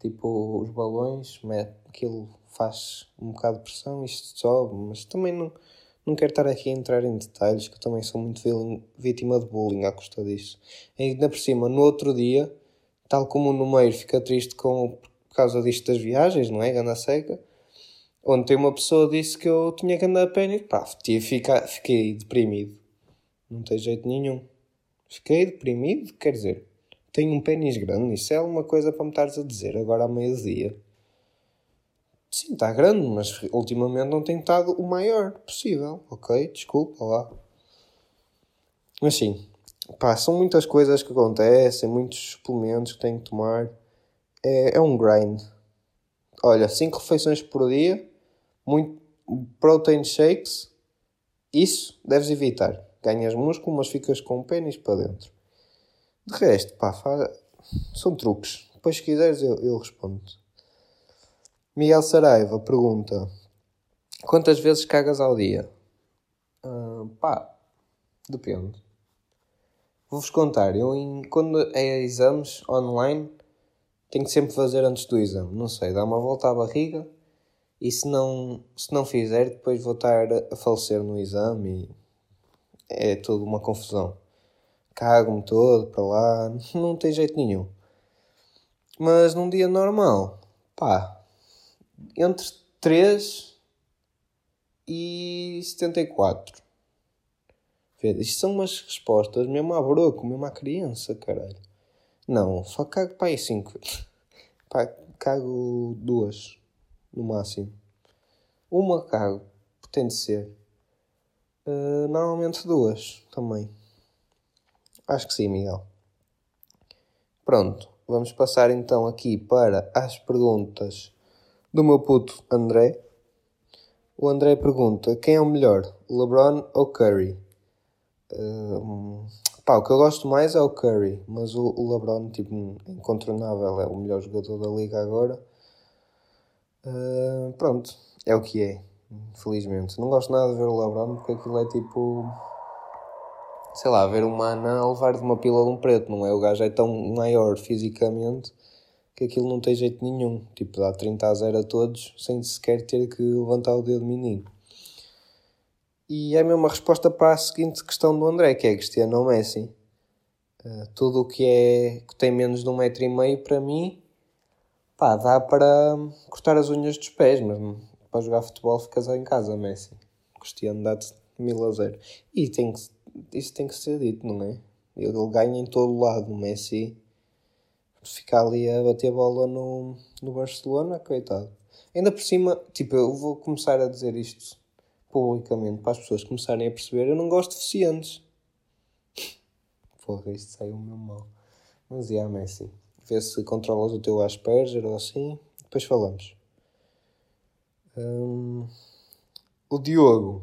Tipo 0.00 0.62
os 0.62 0.70
balões, 0.70 1.40
aquilo 1.86 2.28
faz 2.48 3.06
um 3.20 3.32
bocado 3.32 3.58
de 3.58 3.64
pressão, 3.64 4.04
isto 4.04 4.38
sobe, 4.38 4.74
mas 4.74 5.04
também 5.04 5.32
não, 5.32 5.52
não 6.06 6.14
quero 6.14 6.32
estar 6.32 6.46
aqui 6.46 6.70
a 6.70 6.72
entrar 6.72 7.04
em 7.04 7.18
detalhes, 7.18 7.68
que 7.68 7.74
eu 7.74 7.80
também 7.80 8.02
sou 8.02 8.20
muito 8.20 8.42
vítima 8.98 9.38
de 9.38 9.46
bullying 9.46 9.84
à 9.84 9.92
custa 9.92 10.24
disso. 10.24 10.58
E 10.98 11.04
ainda 11.04 11.28
por 11.28 11.38
cima, 11.38 11.68
no 11.68 11.82
outro 11.82 12.14
dia, 12.14 12.52
tal 13.08 13.26
como 13.26 13.50
o 13.50 13.52
número 13.52 13.92
fica 13.92 14.20
triste 14.20 14.54
com, 14.54 14.98
por 15.28 15.34
causa 15.34 15.62
disto 15.62 15.92
das 15.92 16.00
viagens, 16.00 16.48
não 16.48 16.62
é? 16.62 16.72
Ganda 16.72 16.96
seca. 16.96 17.38
Ontem 18.24 18.56
uma 18.56 18.74
pessoa 18.74 19.08
disse 19.10 19.36
que 19.36 19.48
eu 19.48 19.72
tinha 19.72 19.98
que 19.98 20.04
andar 20.04 20.22
a 20.22 20.26
pé 20.26 20.46
e 20.46 20.58
pá, 20.60 20.84
fiquei 20.86 22.14
deprimido. 22.14 22.78
Não 23.50 23.62
tem 23.62 23.78
jeito 23.78 24.06
nenhum. 24.06 24.44
Fiquei 25.08 25.46
deprimido, 25.46 26.12
quer 26.14 26.32
dizer, 26.32 26.69
tenho 27.12 27.32
um 27.32 27.40
pênis 27.40 27.76
grande, 27.76 28.14
isso 28.14 28.32
é 28.32 28.40
uma 28.40 28.64
coisa 28.64 28.92
para 28.92 29.04
me 29.04 29.10
estares 29.10 29.38
a 29.38 29.42
dizer 29.42 29.76
agora 29.76 30.04
à 30.04 30.08
meio-dia. 30.08 30.76
Sim, 32.30 32.52
está 32.52 32.72
grande, 32.72 33.06
mas 33.08 33.42
ultimamente 33.52 34.08
não 34.08 34.22
tem 34.22 34.38
estado 34.38 34.72
o 34.72 34.86
maior 34.86 35.32
possível, 35.32 36.00
ok? 36.08 36.48
Desculpa 36.48 37.04
lá. 37.04 37.30
Mas 39.02 39.16
sim, 39.16 39.48
pá, 39.98 40.16
são 40.16 40.38
muitas 40.38 40.64
coisas 40.64 41.02
que 41.02 41.10
acontecem, 41.10 41.88
muitos 41.88 42.32
suplementos 42.32 42.92
que 42.92 43.00
tenho 43.00 43.18
que 43.18 43.30
tomar. 43.30 43.68
É, 44.44 44.76
é 44.76 44.80
um 44.80 44.96
grind. 44.96 45.42
Olha, 46.42 46.68
5 46.68 46.98
refeições 46.98 47.42
por 47.42 47.68
dia, 47.68 48.08
muito 48.64 49.00
protein 49.58 50.04
shakes, 50.04 50.70
isso 51.52 51.98
deves 52.04 52.30
evitar. 52.30 52.80
Ganhas 53.02 53.34
músculo, 53.34 53.76
mas 53.76 53.88
ficas 53.88 54.20
com 54.20 54.38
o 54.38 54.44
pênis 54.44 54.76
para 54.76 54.96
dentro. 55.06 55.39
De 56.26 56.36
resto, 56.36 56.74
pá, 56.74 56.92
são 57.94 58.14
truques. 58.14 58.68
Depois, 58.74 58.96
se 58.96 59.02
quiseres, 59.02 59.42
eu, 59.42 59.56
eu 59.56 59.78
respondo. 59.78 60.22
Miguel 61.76 62.02
Saraiva 62.02 62.58
pergunta: 62.58 63.28
Quantas 64.22 64.60
vezes 64.60 64.84
cagas 64.84 65.20
ao 65.20 65.34
dia? 65.34 65.70
Uh, 66.64 67.08
pá, 67.20 67.54
depende. 68.28 68.82
Vou-vos 70.10 70.28
contar, 70.28 70.76
eu 70.76 70.94
em, 70.94 71.22
quando 71.22 71.58
é 71.74 72.02
exames 72.02 72.62
online 72.68 73.30
tenho 74.10 74.24
que 74.24 74.30
sempre 74.30 74.52
fazer 74.52 74.84
antes 74.84 75.06
do 75.06 75.18
exame. 75.18 75.54
Não 75.54 75.68
sei, 75.68 75.92
dá 75.92 76.04
uma 76.04 76.18
volta 76.18 76.50
à 76.50 76.54
barriga 76.54 77.06
e 77.80 77.90
se 77.90 78.06
não, 78.08 78.62
se 78.76 78.92
não 78.92 79.06
fizer, 79.06 79.50
depois 79.50 79.82
vou 79.82 79.94
estar 79.94 80.26
a 80.52 80.56
falecer 80.56 81.02
no 81.02 81.18
exame 81.18 81.84
e 81.84 81.90
é 82.90 83.16
tudo 83.16 83.44
uma 83.44 83.60
confusão. 83.60 84.16
Cago-me 84.94 85.42
todo 85.42 85.86
para 85.88 86.02
lá, 86.02 86.52
não 86.74 86.96
tem 86.96 87.12
jeito 87.12 87.36
nenhum. 87.36 87.66
Mas 88.98 89.34
num 89.34 89.48
dia 89.48 89.66
normal, 89.66 90.38
pá, 90.76 91.20
entre 92.16 92.46
3 92.80 93.58
e 94.86 95.60
74. 95.62 96.62
Vê, 98.02 98.12
isto 98.12 98.40
são 98.40 98.52
umas 98.52 98.80
respostas 98.80 99.46
mesmo 99.46 99.74
à 99.74 99.82
broco, 99.82 100.26
mesmo 100.26 100.44
à 100.44 100.50
criança, 100.50 101.14
caralho. 101.14 101.56
Não, 102.26 102.64
só 102.64 102.84
cago 102.84 103.14
para 103.14 103.28
aí 103.28 103.36
5. 103.36 103.78
Pá, 104.70 104.86
cago 105.18 105.94
duas, 105.98 106.56
no 107.12 107.24
máximo. 107.24 107.72
Uma 108.70 109.02
cago, 109.04 109.42
tem 109.90 110.06
de 110.06 110.14
ser. 110.14 110.48
Uh, 111.66 112.08
normalmente 112.08 112.66
duas, 112.66 113.22
também. 113.32 113.68
Acho 115.10 115.26
que 115.26 115.34
sim, 115.34 115.48
Miguel. 115.48 115.82
Pronto, 117.44 117.88
vamos 118.06 118.30
passar 118.30 118.70
então 118.70 119.08
aqui 119.08 119.36
para 119.36 119.90
as 119.92 120.16
perguntas 120.20 121.12
do 121.74 121.82
meu 121.82 121.98
puto 121.98 122.44
André. 122.48 122.96
O 124.16 124.28
André 124.28 124.54
pergunta: 124.54 125.16
quem 125.16 125.34
é 125.34 125.40
o 125.40 125.44
melhor, 125.44 125.82
LeBron 126.08 126.64
ou 126.72 126.86
Curry? 126.86 127.36
Uh, 128.32 129.26
pá, 129.64 129.78
o 129.78 129.82
que 129.82 129.90
eu 129.90 129.96
gosto 129.96 130.28
mais 130.28 130.54
é 130.54 130.60
o 130.60 130.70
Curry, 130.70 131.20
mas 131.26 131.56
o, 131.56 131.74
o 131.76 131.92
LeBron, 131.92 132.30
tipo, 132.30 132.54
incontornável, 132.86 133.80
é 133.80 133.86
o 133.88 133.96
melhor 133.96 134.20
jogador 134.20 134.58
da 134.58 134.68
liga 134.68 135.02
agora. 135.02 135.42
Uh, 136.86 137.52
pronto, 137.58 137.96
é 138.24 138.36
o 138.36 138.40
que 138.40 138.62
é, 138.62 138.80
infelizmente. 139.32 139.98
Não 139.98 140.08
gosto 140.08 140.30
nada 140.30 140.52
de 140.52 140.58
ver 140.58 140.68
o 140.68 140.78
LeBron 140.78 141.16
porque 141.16 141.32
aquilo 141.32 141.58
é 141.58 141.66
tipo. 141.66 142.32
Sei 143.80 143.90
lá, 143.90 144.06
ver 144.06 144.22
uma 144.24 144.50
anã 144.50 144.78
a 144.78 144.92
levar 144.92 145.14
de 145.14 145.22
uma 145.22 145.38
pila 145.38 145.64
de 145.64 145.70
um 145.70 145.76
preto, 145.78 146.10
não 146.10 146.26
é? 146.26 146.34
O 146.34 146.38
gajo 146.38 146.62
é 146.62 146.68
tão 146.68 146.86
maior 147.14 147.56
fisicamente 147.56 148.52
que 149.16 149.24
aquilo 149.24 149.48
não 149.48 149.58
tem 149.58 149.74
jeito 149.74 150.04
nenhum. 150.04 150.44
Tipo, 150.54 150.80
dá 150.80 150.92
30 150.92 151.26
a 151.26 151.32
0 151.32 151.58
a 151.60 151.62
todos 151.64 152.12
sem 152.18 152.42
sequer 152.42 152.84
ter 152.84 153.06
que 153.06 153.22
levantar 153.22 153.74
o 153.74 153.80
dedo 153.80 154.04
menino. 154.04 154.44
E 156.06 156.36
é 156.36 156.40
a 156.40 156.44
mesma 156.44 156.68
resposta 156.68 157.10
para 157.10 157.32
a 157.32 157.38
seguinte 157.38 157.82
questão 157.82 158.18
do 158.18 158.26
André, 158.26 158.54
que 158.54 158.66
é 158.66 158.74
Cristiano 158.74 159.16
ou 159.16 159.24
Messi. 159.24 159.74
Uh, 160.62 160.86
tudo 160.94 161.20
o 161.20 161.24
que 161.24 161.46
é 161.46 162.02
que 162.06 162.14
tem 162.16 162.30
menos 162.30 162.62
de 162.62 162.68
um 162.68 162.76
metro 162.76 163.02
e 163.02 163.08
meio 163.08 163.42
para 163.42 163.62
mim 163.62 163.98
pá, 164.94 165.16
dá 165.16 165.40
para 165.40 165.96
cortar 166.28 166.58
as 166.58 166.68
unhas 166.68 166.98
dos 166.98 167.08
pés, 167.08 167.40
mas 167.40 167.58
para 168.10 168.20
jogar 168.20 168.42
futebol 168.42 168.78
ficas 168.78 169.08
em 169.08 169.24
casa, 169.24 169.56
Messi. 169.56 169.92
Cristiano 170.38 170.84
dá-te 170.84 171.14
mil 171.38 171.64
a 171.64 171.72
zero. 171.72 171.98
E 172.34 172.48
tem 172.48 172.72
que, 172.72 172.80
isso 173.32 173.54
tem 173.54 173.66
que 173.66 173.74
ser 173.74 173.98
dito, 173.98 174.26
não 174.26 174.42
é? 174.44 174.58
Ele 174.96 175.26
ganha 175.28 175.58
em 175.58 175.66
todo 175.66 175.98
lado, 175.98 176.32
o 176.32 176.36
Messi 176.36 176.96
ficar 178.02 178.46
ali 178.46 178.68
a 178.68 178.82
bater 178.82 179.12
bola 179.12 179.46
no, 179.46 179.96
no 180.22 180.32
Barcelona, 180.32 180.98
coitado. 180.98 181.50
Ainda 181.94 182.10
por 182.10 182.20
cima, 182.20 182.60
tipo, 182.72 182.96
eu 182.96 183.14
vou 183.14 183.36
começar 183.36 183.80
a 183.80 183.88
dizer 183.88 184.16
isto 184.16 184.58
publicamente 185.08 185.82
para 185.82 185.92
as 185.92 185.98
pessoas 185.98 186.24
começarem 186.24 186.68
a 186.68 186.70
perceber, 186.70 187.08
eu 187.08 187.16
não 187.16 187.28
gosto 187.28 187.50
de 187.50 187.56
deficientes. 187.56 188.22
Porra, 190.04 190.30
isto 190.32 190.52
saiu 190.52 190.76
meu 190.76 190.96
mal. 190.96 191.26
Mas 191.88 192.10
é, 192.10 192.26
Messi. 192.26 192.70
Vê 193.04 193.20
se 193.20 193.42
controlas 193.44 193.92
o 193.92 194.00
teu 194.00 194.20
Asperger 194.20 194.84
ou 194.84 194.94
assim. 194.94 195.38
Depois 195.62 195.84
falamos. 195.84 196.36
Hum, 197.96 198.66
o 199.68 199.78
Diogo 199.78 200.42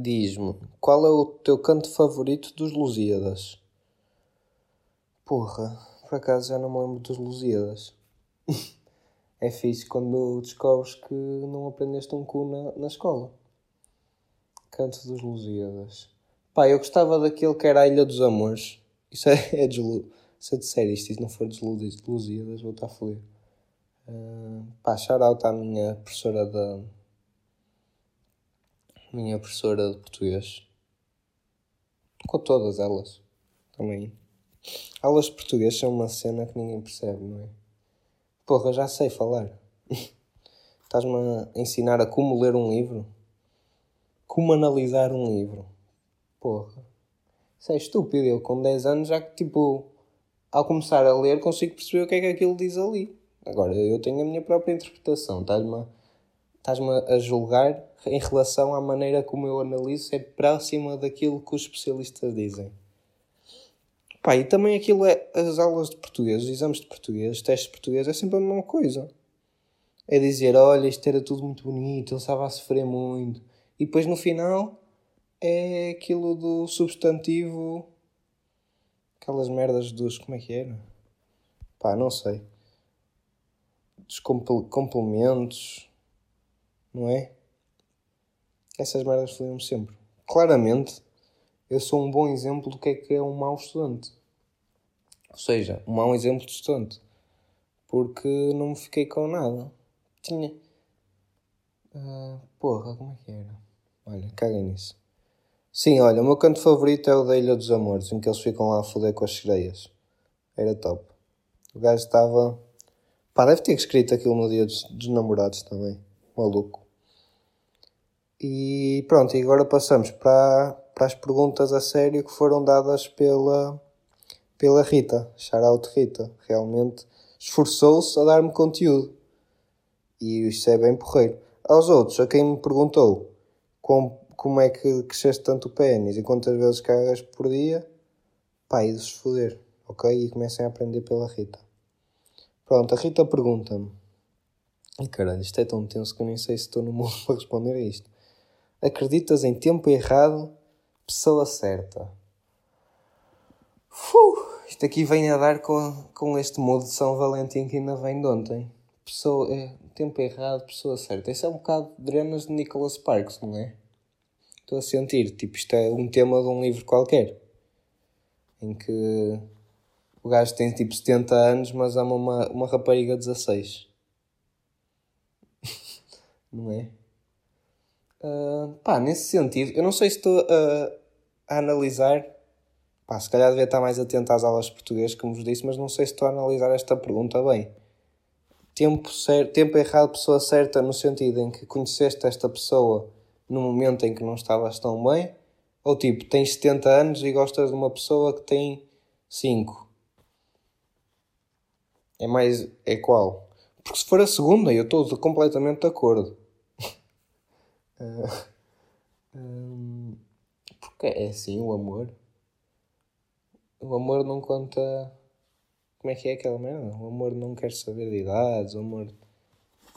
diz-me 0.00 0.54
qual 0.80 1.06
é 1.06 1.10
o 1.10 1.26
teu 1.26 1.58
canto 1.58 1.90
favorito 1.90 2.54
dos 2.54 2.72
Lusíadas? 2.72 3.58
Porra, 5.24 5.78
por 6.08 6.16
acaso 6.16 6.48
já 6.48 6.58
não 6.58 6.70
me 6.70 6.78
lembro 6.78 6.98
dos 7.00 7.18
Lusíadas. 7.18 7.94
é 9.40 9.50
fixe 9.50 9.86
quando 9.86 10.40
descobres 10.40 10.94
que 10.94 11.14
não 11.14 11.68
aprendeste 11.68 12.14
um 12.14 12.24
cu 12.24 12.44
na, 12.44 12.72
na 12.80 12.86
escola. 12.86 13.30
Canto 14.70 15.06
dos 15.06 15.22
Lusíadas. 15.22 16.08
Pá, 16.52 16.68
eu 16.68 16.78
gostava 16.78 17.18
daquele 17.18 17.54
que 17.54 17.66
era 17.66 17.82
a 17.82 17.88
Ilha 17.88 18.04
dos 18.04 18.20
Amores. 18.20 18.80
Isso 19.10 19.28
é, 19.28 19.34
é 19.64 19.68
deslu... 19.68 20.10
Se 20.38 20.54
eu 20.54 20.58
disser 20.58 20.88
isto 20.88 21.12
e 21.12 21.20
não 21.20 21.28
for 21.28 21.46
dos 21.46 21.60
Lusíadas, 21.60 22.62
vou 22.62 22.72
estar 22.72 22.88
feliz. 22.88 23.18
Uh, 24.08 24.66
pá, 24.82 24.96
shout 24.96 25.22
out 25.22 25.46
à 25.46 25.52
minha 25.52 25.94
professora 25.96 26.46
da. 26.46 26.80
Minha 29.12 29.38
professora 29.38 29.90
de 29.90 29.96
português. 29.98 30.62
Com 32.26 32.38
todas 32.38 32.78
elas. 32.78 33.20
Também. 33.76 34.12
Aulas 35.02 35.26
de 35.26 35.32
português 35.32 35.78
são 35.78 35.90
uma 35.90 36.08
cena 36.08 36.46
que 36.46 36.58
ninguém 36.58 36.80
percebe, 36.80 37.22
não 37.22 37.44
é? 37.44 37.48
Porra, 38.46 38.72
já 38.72 38.86
sei 38.88 39.10
falar. 39.10 39.50
Estás-me 40.84 41.14
a 41.14 41.48
ensinar 41.54 42.00
a 42.00 42.06
como 42.06 42.40
ler 42.40 42.54
um 42.54 42.70
livro? 42.70 43.06
como 44.30 44.52
analisar 44.52 45.10
um 45.12 45.24
livro. 45.24 45.66
Porra. 46.38 46.86
Isso 47.58 47.72
é 47.72 47.76
estúpido. 47.76 48.24
Eu 48.24 48.40
com 48.40 48.62
10 48.62 48.86
anos 48.86 49.08
já 49.08 49.20
que, 49.20 49.34
tipo, 49.34 49.86
ao 50.52 50.64
começar 50.64 51.04
a 51.04 51.20
ler 51.20 51.40
consigo 51.40 51.74
perceber 51.74 52.04
o 52.04 52.06
que 52.06 52.14
é 52.14 52.20
que 52.20 52.26
aquilo 52.28 52.56
diz 52.56 52.78
ali. 52.78 53.12
Agora, 53.44 53.74
eu 53.74 54.00
tenho 54.00 54.20
a 54.20 54.24
minha 54.24 54.40
própria 54.40 54.72
interpretação. 54.72 55.40
Estás-me 55.40 55.84
estás-me 56.60 56.88
a 56.88 57.18
julgar 57.18 57.82
em 58.06 58.18
relação 58.18 58.74
à 58.74 58.80
maneira 58.80 59.22
como 59.22 59.46
eu 59.46 59.60
analiso, 59.60 60.14
é 60.14 60.18
próxima 60.18 60.96
daquilo 60.96 61.40
que 61.40 61.54
os 61.54 61.62
especialistas 61.62 62.34
dizem. 62.34 62.70
Pá, 64.22 64.36
e 64.36 64.44
também 64.44 64.76
aquilo 64.76 65.06
é 65.06 65.28
as 65.34 65.58
aulas 65.58 65.88
de 65.90 65.96
português, 65.96 66.44
os 66.44 66.48
exames 66.50 66.80
de 66.80 66.86
português, 66.86 67.38
os 67.38 67.42
testes 67.42 67.66
de 67.66 67.72
português, 67.72 68.06
é 68.06 68.12
sempre 68.12 68.36
a 68.36 68.40
mesma 68.40 68.62
coisa. 68.62 69.10
É 70.06 70.18
dizer, 70.18 70.56
olha, 70.56 70.88
isto 70.88 71.06
era 71.06 71.20
tudo 71.20 71.42
muito 71.42 71.62
bonito, 71.64 72.12
ele 72.12 72.20
estava 72.20 72.46
a 72.46 72.50
sofrer 72.50 72.84
muito. 72.84 73.40
E 73.78 73.86
depois 73.86 74.04
no 74.04 74.16
final 74.16 74.78
é 75.40 75.90
aquilo 75.90 76.34
do 76.34 76.66
substantivo. 76.66 77.86
Aquelas 79.20 79.48
merdas 79.48 79.90
dos. 79.92 80.18
Como 80.18 80.36
é 80.36 80.40
que 80.40 80.52
era? 80.52 80.78
Pá, 81.78 81.96
não 81.96 82.10
sei. 82.10 82.42
Dos 84.06 84.18
complementos. 84.20 85.89
Não 86.92 87.08
é? 87.08 87.32
Essas 88.78 89.04
merdas 89.04 89.36
fluíam 89.36 89.60
sempre. 89.60 89.96
Claramente, 90.26 91.02
eu 91.68 91.78
sou 91.78 92.04
um 92.04 92.10
bom 92.10 92.28
exemplo 92.28 92.70
do 92.70 92.78
que 92.78 92.88
é 92.88 92.94
que 92.94 93.14
é 93.14 93.22
um 93.22 93.34
mau 93.34 93.54
estudante. 93.54 94.12
Ou 95.30 95.38
seja, 95.38 95.82
um 95.86 95.92
mau 95.92 96.14
exemplo 96.14 96.44
de 96.46 96.52
estudante. 96.52 97.00
Porque 97.86 98.52
não 98.54 98.70
me 98.70 98.76
fiquei 98.76 99.06
com 99.06 99.28
nada. 99.28 99.70
Tinha. 100.22 100.52
Uh, 101.94 102.40
porra, 102.58 102.96
como 102.96 103.12
é 103.12 103.24
que 103.24 103.30
era? 103.32 103.58
Olha, 104.06 104.30
caguem 104.34 104.64
nisso. 104.64 104.96
Sim, 105.72 106.00
olha, 106.00 106.20
o 106.20 106.24
meu 106.24 106.36
canto 106.36 106.60
favorito 106.60 107.08
é 107.08 107.14
o 107.14 107.24
da 107.24 107.36
Ilha 107.36 107.54
dos 107.54 107.70
Amores, 107.70 108.10
em 108.10 108.20
que 108.20 108.28
eles 108.28 108.40
ficam 108.40 108.68
lá 108.68 108.80
a 108.80 108.84
foder 108.84 109.14
com 109.14 109.24
as 109.24 109.36
sereias. 109.36 109.88
Era 110.56 110.74
top. 110.74 111.04
O 111.74 111.78
gajo 111.78 112.04
estava. 112.04 112.58
Pá, 113.32 113.46
deve 113.46 113.62
ter 113.62 113.72
escrito 113.72 114.12
aquilo 114.12 114.34
no 114.34 114.48
dia 114.48 114.66
dos, 114.66 114.82
dos 114.90 115.08
namorados 115.08 115.62
também. 115.62 115.98
Maluco. 116.36 116.80
E 118.40 119.04
pronto, 119.08 119.36
e 119.36 119.42
agora 119.42 119.64
passamos 119.64 120.10
para, 120.10 120.72
para 120.94 121.06
as 121.06 121.14
perguntas 121.14 121.72
a 121.72 121.80
sério 121.80 122.24
que 122.24 122.30
foram 122.30 122.64
dadas 122.64 123.06
pela, 123.06 123.80
pela 124.56 124.82
Rita. 124.82 125.30
Shoutout 125.36 125.90
Rita. 125.94 126.30
Realmente 126.48 127.06
esforçou-se 127.38 128.18
a 128.18 128.24
dar-me 128.24 128.52
conteúdo. 128.52 129.12
E 130.20 130.48
isso 130.48 130.68
é 130.70 130.78
bem 130.78 130.96
porreiro. 130.96 131.38
Aos 131.64 131.88
outros, 131.88 132.18
a 132.20 132.26
quem 132.26 132.44
me 132.44 132.56
perguntou 132.56 133.30
como 133.80 134.20
como 134.40 134.58
é 134.58 134.70
que 134.70 135.02
cresceste 135.02 135.44
tanto 135.44 135.68
o 135.68 135.70
pênis 135.70 136.16
e 136.16 136.22
quantas 136.22 136.56
vezes 136.56 136.80
cagas 136.80 137.20
por 137.20 137.46
dia, 137.46 137.86
pá, 138.66 138.82
e 138.82 138.90
de 138.90 138.98
se 138.98 139.12
foder, 139.12 139.60
ok? 139.86 140.10
E 140.10 140.30
comecem 140.30 140.64
a 140.64 140.68
aprender 140.70 141.02
pela 141.02 141.28
Rita. 141.28 141.58
Pronto, 142.64 142.94
a 142.94 142.96
Rita 142.98 143.22
pergunta-me, 143.26 143.92
e 144.98 145.06
caralho, 145.06 145.40
isto 145.40 145.60
é 145.60 145.64
tão 145.64 145.86
tenso 145.86 146.14
que 146.14 146.22
eu 146.22 146.26
nem 146.26 146.36
sei 146.36 146.56
se 146.56 146.64
estou 146.64 146.82
no 146.82 146.92
mundo 146.92 147.12
para 147.26 147.34
responder 147.34 147.74
a 147.74 147.80
isto. 147.80 148.10
Acreditas 148.82 149.44
em 149.44 149.54
tempo 149.54 149.88
errado, 149.90 150.50
pessoa 151.06 151.44
certa? 151.44 152.10
Isto 154.80 154.86
aqui 154.86 155.04
vem 155.04 155.28
a 155.28 155.36
dar 155.36 155.60
com, 155.60 156.04
com 156.14 156.38
este 156.38 156.58
modo 156.58 156.84
de 156.84 156.90
São 156.90 157.14
Valentim 157.14 157.68
que 157.68 157.76
ainda 157.76 157.96
vem 157.96 158.18
de 158.18 158.26
ontem. 158.26 158.72
Pessoa, 159.04 159.52
é, 159.54 159.74
tempo 159.94 160.18
errado, 160.22 160.64
pessoa 160.64 160.96
certa. 160.96 161.30
Isso 161.30 161.44
é 161.44 161.48
um 161.50 161.54
bocado 161.54 161.90
drenas 161.98 162.46
de 162.46 162.52
Nicholas 162.52 162.94
Sparks, 162.94 163.40
não 163.40 163.54
é? 163.58 163.74
estou 164.70 164.78
a 164.78 164.82
sentir. 164.82 165.30
Tipo, 165.32 165.56
isto 165.56 165.74
é 165.74 165.90
um 165.90 166.08
tema 166.08 166.40
de 166.40 166.48
um 166.48 166.62
livro 166.62 166.84
qualquer. 166.84 167.36
Em 168.62 168.72
que 168.72 169.38
o 170.22 170.28
gajo 170.28 170.54
tem 170.54 170.72
tipo 170.72 170.94
70 170.94 171.34
anos, 171.34 171.72
mas 171.72 171.96
ama 171.96 172.14
uma, 172.14 172.48
uma 172.48 172.66
rapariga 172.66 173.14
de 173.14 173.26
16. 173.26 173.86
Não 176.52 176.70
é? 176.72 176.88
Uh, 178.22 178.74
pá, 178.84 179.00
nesse 179.00 179.30
sentido, 179.30 179.72
eu 179.74 179.82
não 179.82 179.92
sei 179.92 180.10
se 180.10 180.16
estou 180.16 180.40
a, 180.40 180.92
a 181.54 181.58
analisar. 181.58 182.24
Pá, 183.06 183.18
se 183.18 183.30
calhar 183.30 183.48
devia 183.50 183.64
estar 183.64 183.80
mais 183.80 183.98
atento 183.98 184.32
às 184.32 184.44
aulas 184.44 184.66
de 184.66 184.72
português, 184.72 185.14
como 185.14 185.34
vos 185.34 185.44
disse, 185.44 185.64
mas 185.64 185.76
não 185.76 185.88
sei 185.88 186.06
se 186.06 186.12
estou 186.12 186.28
a 186.28 186.30
analisar 186.30 186.70
esta 186.72 186.96
pergunta 186.96 187.42
bem. 187.42 187.70
Tempo, 188.74 189.10
certo, 189.10 189.52
tempo 189.52 189.76
errado, 189.78 190.12
pessoa 190.12 190.38
certa, 190.38 190.80
no 190.80 190.92
sentido 190.92 191.40
em 191.40 191.50
que 191.50 191.66
conheceste 191.66 192.26
esta 192.26 192.48
pessoa 192.48 193.10
no 193.48 193.60
momento 193.60 194.06
em 194.06 194.14
que 194.14 194.22
não 194.22 194.34
estavas 194.34 194.78
tão 194.78 195.02
bem? 195.04 195.34
Ou 195.82 195.96
tipo, 195.96 196.24
tens 196.26 196.54
70 196.54 196.88
anos 196.88 197.22
e 197.22 197.32
gostas 197.32 197.70
de 197.70 197.74
uma 197.74 197.90
pessoa 197.90 198.34
que 198.34 198.42
tem 198.42 198.84
5? 199.28 199.88
É 202.20 202.26
mais. 202.26 202.68
É 202.84 202.96
qual? 202.96 203.48
Porque 203.82 203.98
se 203.98 204.04
for 204.04 204.20
a 204.20 204.26
segunda, 204.26 204.72
eu 204.72 204.84
estou 204.84 205.04
completamente 205.18 205.80
de 205.80 205.86
acordo. 205.86 206.36
um, 209.34 210.16
porque 210.80 211.06
é 211.06 211.28
assim 211.28 211.60
o 211.60 211.72
amor. 211.72 212.08
O 213.78 213.94
amor 213.94 214.24
não 214.24 214.40
conta. 214.40 214.80
Como 215.98 216.10
é 216.10 216.14
que 216.14 216.28
é 216.28 216.32
aquela 216.32 216.58
merda? 216.58 216.96
O 216.96 217.08
amor 217.08 217.34
não 217.34 217.54
quer 217.54 217.72
saber 217.72 218.10
de 218.10 218.22
idades, 218.22 218.74
o 218.74 218.80
amor. 218.80 219.08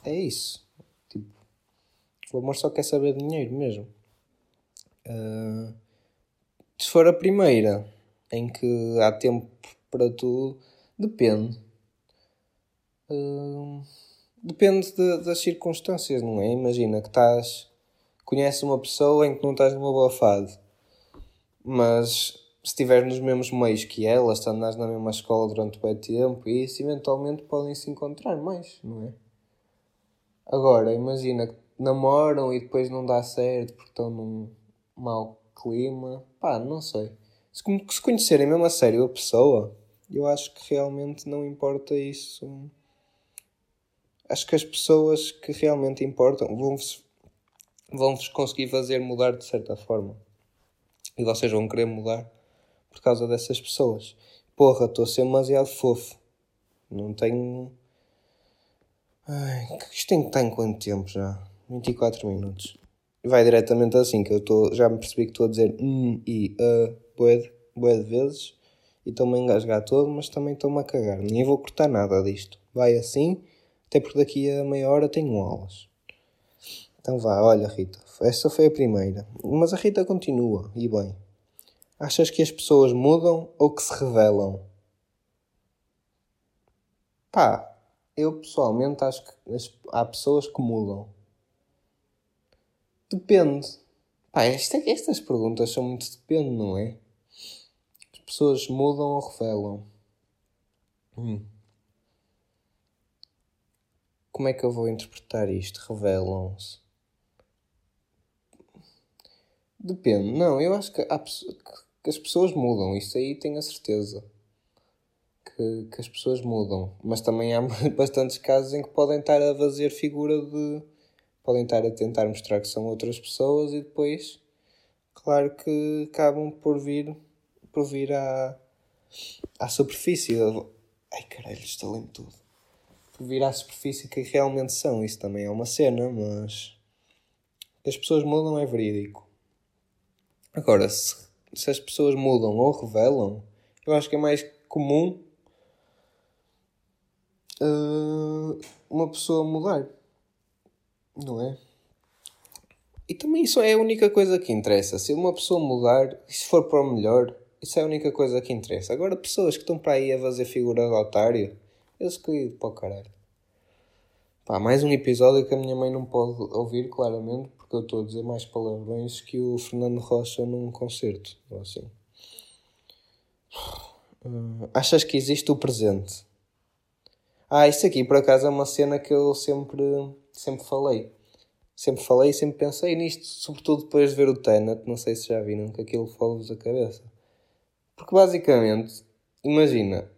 É 0.03 0.13
isso. 0.13 0.67
O 2.33 2.39
amor 2.39 2.55
só 2.55 2.69
quer 2.69 2.83
saber 2.83 3.13
de 3.13 3.19
dinheiro 3.19 3.53
mesmo. 3.53 3.87
Uh, 5.07 5.73
se 6.79 6.89
for 6.89 7.07
a 7.07 7.13
primeira, 7.13 7.85
em 8.31 8.47
que 8.47 8.99
há 8.99 9.11
tempo 9.11 9.47
para 9.91 10.09
tudo, 10.09 10.57
depende. 10.97 11.59
Uh, 13.07 13.83
depende 14.41 14.91
de, 14.93 15.17
das 15.19 15.39
circunstâncias, 15.39 16.23
não 16.23 16.41
é? 16.41 16.51
Imagina 16.51 17.01
que 17.01 17.07
estás. 17.07 17.69
Conheces 18.33 18.63
uma 18.63 18.79
pessoa 18.79 19.27
em 19.27 19.35
que 19.35 19.43
não 19.43 19.51
estás 19.51 19.75
numa 19.75 19.91
boa 19.91 20.09
fase, 20.09 20.57
mas 21.63 22.33
se 22.63 22.69
estiver 22.71 23.05
nos 23.05 23.19
mesmos 23.19 23.51
meios 23.51 23.85
que 23.85 24.07
ela, 24.07 24.33
andares 24.47 24.75
na 24.75 24.87
mesma 24.87 25.11
escola 25.11 25.49
durante 25.49 25.79
bem 25.79 25.95
tempo, 25.95 26.49
isso 26.49 26.81
eventualmente 26.81 27.43
podem 27.43 27.75
se 27.75 27.91
encontrar 27.91 28.35
mais, 28.37 28.79
não 28.83 29.09
é? 29.09 29.13
Agora, 30.47 30.95
imagina 30.95 31.45
que 31.45 31.55
namoram 31.77 32.51
e 32.51 32.61
depois 32.61 32.89
não 32.89 33.05
dá 33.05 33.21
certo 33.21 33.75
porque 33.75 33.91
estão 33.91 34.09
num 34.09 34.49
mau 34.97 35.39
clima. 35.55 36.25
Pá, 36.39 36.57
não 36.57 36.81
sei. 36.81 37.11
Se, 37.51 37.61
se 37.87 38.01
conhecerem 38.01 38.47
mesmo 38.47 38.65
a 38.65 38.69
sério 38.71 39.03
a 39.03 39.09
pessoa, 39.09 39.77
eu 40.09 40.25
acho 40.25 40.51
que 40.55 40.73
realmente 40.73 41.29
não 41.29 41.45
importa 41.45 41.93
isso. 41.93 42.67
Acho 44.27 44.47
que 44.47 44.55
as 44.55 44.63
pessoas 44.63 45.31
que 45.31 45.51
realmente 45.51 46.03
importam 46.03 46.47
vão 46.57 46.75
-vos 47.93 48.27
conseguir 48.29 48.67
fazer 48.67 48.99
mudar 48.99 49.31
de 49.31 49.45
certa 49.45 49.75
forma. 49.75 50.15
E 51.17 51.23
vocês 51.23 51.51
vão 51.51 51.67
querer 51.67 51.85
mudar 51.85 52.29
por 52.89 53.01
causa 53.01 53.27
dessas 53.27 53.59
pessoas. 53.61 54.15
Porra, 54.55 54.85
estou 54.85 55.03
a 55.03 55.07
ser 55.07 55.23
demasiado 55.23 55.67
fofo. 55.67 56.15
Não 56.89 57.13
tenho. 57.13 57.71
Ai, 59.27 59.67
isto 59.91 60.09
tem 60.09 60.21
que 60.21 60.27
estar 60.27 60.41
em 60.41 60.49
quanto 60.49 60.83
tempo 60.83 61.07
já? 61.07 61.41
24 61.69 62.27
minutos. 62.27 62.77
Vai 63.23 63.43
diretamente 63.43 63.95
assim, 63.97 64.23
que 64.23 64.33
eu 64.33 64.41
tô, 64.41 64.73
já 64.73 64.89
me 64.89 64.97
percebi 64.97 65.25
que 65.25 65.31
estou 65.31 65.45
a 65.45 65.49
dizer 65.49 65.75
hum 65.79 66.21
e 66.27 66.55
uh, 66.59 66.95
bué, 67.17 67.51
bué 67.75 67.97
de 67.97 68.03
vezes 68.03 68.53
e 69.05 69.09
estou-me 69.09 69.37
a 69.37 69.41
engasgar 69.41 69.83
todo, 69.85 70.09
mas 70.09 70.29
também 70.29 70.53
estou-me 70.53 70.79
a 70.79 70.83
cagar. 70.83 71.19
Nem 71.19 71.43
vou 71.43 71.57
cortar 71.57 71.87
nada 71.87 72.21
disto. 72.21 72.59
Vai 72.73 72.95
assim, 72.97 73.41
até 73.87 73.99
porque 73.99 74.17
daqui 74.17 74.49
a 74.51 74.63
meia 74.63 74.89
hora 74.89 75.07
tenho 75.07 75.37
aulas. 75.37 75.87
Então 77.03 77.19
vá, 77.19 77.41
olha 77.41 77.67
Rita, 77.67 77.99
essa 78.21 78.49
foi 78.49 78.67
a 78.67 78.71
primeira. 78.71 79.27
Mas 79.43 79.73
a 79.73 79.75
Rita 79.75 80.05
continua, 80.05 80.71
e 80.73 80.87
bem. 80.87 81.13
Achas 81.99 82.29
que 82.29 82.41
as 82.41 82.49
pessoas 82.49 82.93
mudam 82.93 83.49
ou 83.59 83.75
que 83.75 83.81
se 83.83 83.93
revelam? 83.93 84.61
Pá, 87.29 87.77
eu 88.15 88.39
pessoalmente 88.39 89.03
acho 89.03 89.21
que 89.21 89.33
há 89.91 90.05
pessoas 90.05 90.47
que 90.47 90.61
mudam. 90.61 91.09
Depende. 93.11 93.67
Pá, 94.31 94.43
esta, 94.45 94.77
estas 94.89 95.19
perguntas 95.19 95.71
são 95.71 95.83
muito 95.83 96.09
depende, 96.09 96.51
não 96.51 96.77
é? 96.77 96.97
As 98.13 98.19
pessoas 98.25 98.69
mudam 98.69 99.07
ou 99.07 99.27
revelam. 99.27 99.85
Hum. 101.17 101.45
Como 104.31 104.47
é 104.47 104.53
que 104.53 104.63
eu 104.63 104.71
vou 104.71 104.87
interpretar 104.87 105.49
isto? 105.49 105.79
Revelam-se. 105.93 106.82
Depende. 109.83 110.31
Não, 110.31 110.61
eu 110.61 110.73
acho 110.73 110.93
que, 110.93 111.01
há, 111.01 111.19
que 111.19 112.09
as 112.09 112.17
pessoas 112.17 112.53
mudam. 112.53 112.95
Isso 112.95 113.17
aí 113.17 113.35
tenho 113.35 113.57
a 113.57 113.61
certeza. 113.61 114.23
Que, 115.45 115.87
que 115.93 115.99
as 115.99 116.07
pessoas 116.07 116.41
mudam. 116.41 116.95
Mas 117.03 117.19
também 117.19 117.53
há 117.53 117.61
bastantes 117.95 118.37
casos 118.37 118.73
em 118.73 118.81
que 118.81 118.89
podem 118.89 119.19
estar 119.19 119.41
a 119.41 119.53
fazer 119.55 119.89
figura 119.89 120.41
de 120.41 120.81
podem 121.43 121.63
estar 121.63 121.85
a 121.85 121.91
tentar 121.91 122.25
mostrar 122.25 122.61
que 122.61 122.67
são 122.69 122.85
outras 122.85 123.19
pessoas 123.19 123.73
e 123.73 123.81
depois, 123.81 124.39
claro 125.13 125.53
que 125.53 126.07
acabam 126.09 126.49
por 126.49 126.79
vir, 126.79 127.13
por 127.73 127.85
vir 127.85 128.13
à, 128.13 128.57
à 129.59 129.67
superfície. 129.67 130.37
Ai 131.13 131.23
caralho, 131.23 131.59
estalei-me 131.59 132.07
tudo. 132.07 132.33
Por 133.11 133.27
vir 133.27 133.43
à 133.43 133.51
superfície 133.51 134.07
que 134.07 134.21
realmente 134.21 134.71
são. 134.71 135.03
Isso 135.03 135.19
também 135.19 135.43
é 135.43 135.49
uma 135.49 135.65
cena, 135.65 136.09
mas 136.09 136.77
as 137.85 137.97
pessoas 137.97 138.23
mudam 138.23 138.57
é 138.57 138.65
verídico. 138.65 139.32
Agora, 140.53 140.87
se, 140.87 141.15
se 141.53 141.69
as 141.71 141.79
pessoas 141.79 142.13
mudam 142.13 142.55
ou 142.57 142.71
revelam, 142.71 143.43
eu 143.87 143.93
acho 143.93 144.09
que 144.09 144.15
é 144.15 144.19
mais 144.19 144.45
comum 144.69 145.19
uh, 147.61 148.59
uma 148.89 149.09
pessoa 149.09 149.43
mudar. 149.43 149.87
Não 151.15 151.41
é? 151.41 151.57
E 153.07 153.15
também 153.15 153.43
isso 153.43 153.59
é 153.59 153.73
a 153.73 153.77
única 153.77 154.09
coisa 154.09 154.39
que 154.39 154.51
interessa. 154.51 154.97
Se 154.99 155.13
uma 155.13 155.33
pessoa 155.33 155.59
mudar, 155.59 156.17
e 156.27 156.33
se 156.33 156.45
for 156.45 156.63
para 156.69 156.81
o 156.81 156.93
melhor, 156.93 157.35
isso 157.61 157.79
é 157.79 157.81
a 157.81 157.85
única 157.85 158.11
coisa 158.11 158.41
que 158.41 158.53
interessa. 158.53 158.93
Agora, 158.93 159.15
pessoas 159.15 159.55
que 159.55 159.63
estão 159.63 159.77
para 159.77 159.93
aí 159.93 160.11
a 160.13 160.19
fazer 160.19 160.45
figura 160.45 160.87
de 160.87 160.93
otário, 160.93 161.57
eles 161.99 162.17
que 162.17 162.49
para 162.59 162.69
o 162.69 162.71
caralho. 162.71 163.11
Pá, 164.45 164.59
mais 164.59 164.83
um 164.83 164.91
episódio 164.91 165.47
que 165.47 165.53
a 165.53 165.57
minha 165.57 165.75
mãe 165.75 165.91
não 165.91 166.05
pode 166.05 166.41
ouvir, 166.53 166.89
claramente, 166.89 167.49
porque 167.73 167.77
eu 167.77 167.81
estou 167.81 168.01
a 168.01 168.05
dizer 168.05 168.23
mais 168.23 168.45
palavrões 168.45 169.21
que 169.21 169.39
o 169.39 169.57
Fernando 169.57 169.99
Rocha 169.99 170.45
num 170.45 170.71
concerto. 170.71 171.37
Ou 171.49 171.61
assim. 171.61 171.89
Uh, 174.23 174.69
achas 174.73 175.03
que 175.03 175.17
existe 175.17 175.51
o 175.51 175.55
presente? 175.55 176.25
Ah, 177.49 177.67
isso 177.67 177.85
aqui 177.85 178.03
por 178.03 178.17
acaso 178.17 178.45
é 178.45 178.49
uma 178.49 178.65
cena 178.65 178.99
que 178.99 179.13
eu 179.13 179.33
sempre, 179.33 179.83
sempre 180.31 180.63
falei. 180.65 181.11
Sempre 181.75 182.03
falei 182.03 182.29
e 182.29 182.33
sempre 182.33 182.59
pensei 182.59 182.95
nisto, 182.95 183.25
sobretudo 183.25 183.83
depois 183.83 184.11
de 184.11 184.15
ver 184.15 184.29
o 184.29 184.37
Tenet. 184.37 184.87
Não 184.87 184.95
sei 184.95 185.15
se 185.15 185.29
já 185.29 185.41
viram 185.41 185.69
que 185.69 185.81
aquilo 185.81 186.05
fala-vos 186.05 186.51
a 186.51 186.55
cabeça. 186.55 187.03
Porque 187.95 188.13
basicamente, 188.13 189.03
imagina, 189.43 190.09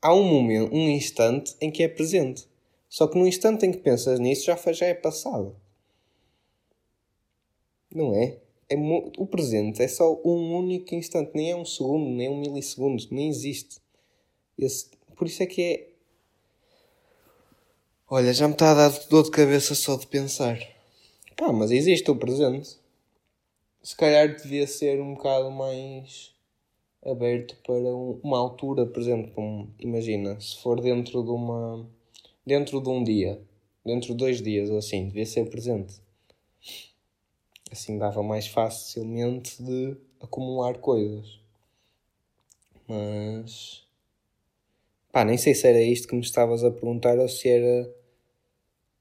há 0.00 0.14
um 0.14 0.24
momento, 0.24 0.74
um 0.74 0.88
instante 0.88 1.54
em 1.60 1.70
que 1.70 1.82
é 1.82 1.88
presente. 1.88 2.48
Só 2.88 3.06
que 3.06 3.18
no 3.18 3.26
instante 3.26 3.66
em 3.66 3.72
que 3.72 3.78
pensas 3.78 4.18
nisso 4.18 4.46
já, 4.46 4.56
já 4.72 4.86
é 4.86 4.94
passado. 4.94 5.54
Não 7.94 8.14
é? 8.14 8.38
é 8.68 8.76
o 9.18 9.26
presente 9.26 9.82
é 9.82 9.88
só 9.88 10.20
um 10.24 10.56
único 10.56 10.94
instante, 10.94 11.32
nem 11.34 11.50
é 11.50 11.56
um 11.56 11.64
segundo, 11.64 12.08
nem 12.08 12.28
é 12.28 12.30
um 12.30 12.38
milissegundo, 12.38 13.04
nem 13.10 13.28
existe. 13.28 13.80
Esse, 14.56 14.90
por 15.16 15.26
isso 15.26 15.42
é 15.42 15.46
que 15.46 15.62
é. 15.62 15.90
Olha, 18.08 18.32
já 18.32 18.46
me 18.46 18.54
está 18.54 18.70
a 18.70 18.74
dar 18.74 19.06
dor 19.08 19.24
de 19.24 19.30
cabeça 19.30 19.74
só 19.74 19.96
de 19.96 20.06
pensar. 20.06 20.58
Pá, 21.36 21.52
mas 21.52 21.70
existe 21.70 22.10
o 22.10 22.16
presente. 22.16 22.78
Se 23.82 23.96
calhar 23.96 24.36
devia 24.36 24.66
ser 24.66 25.00
um 25.00 25.14
bocado 25.14 25.50
mais 25.50 26.32
aberto 27.04 27.56
para 27.64 27.74
uma 28.22 28.38
altura, 28.38 28.86
por 28.86 29.00
exemplo, 29.00 29.68
imagina, 29.78 30.38
se 30.40 30.60
for 30.60 30.80
dentro 30.80 31.22
de 31.22 31.30
uma. 31.30 31.88
dentro 32.46 32.80
de 32.80 32.88
um 32.88 33.02
dia, 33.02 33.40
dentro 33.84 34.12
de 34.12 34.16
dois 34.16 34.42
dias 34.42 34.70
ou 34.70 34.78
assim, 34.78 35.08
devia 35.08 35.26
ser 35.26 35.48
presente. 35.48 35.94
Assim 37.70 37.98
dava 37.98 38.22
mais 38.22 38.48
facilmente 38.48 39.62
de 39.62 39.96
acumular 40.20 40.78
coisas. 40.78 41.40
Mas. 42.88 43.86
Pá, 45.12 45.24
nem 45.24 45.38
sei 45.38 45.54
se 45.54 45.66
era 45.66 45.80
isto 45.80 46.08
que 46.08 46.14
me 46.14 46.20
estavas 46.20 46.64
a 46.64 46.70
perguntar 46.70 47.18
ou 47.18 47.28
se 47.28 47.48
era. 47.48 47.94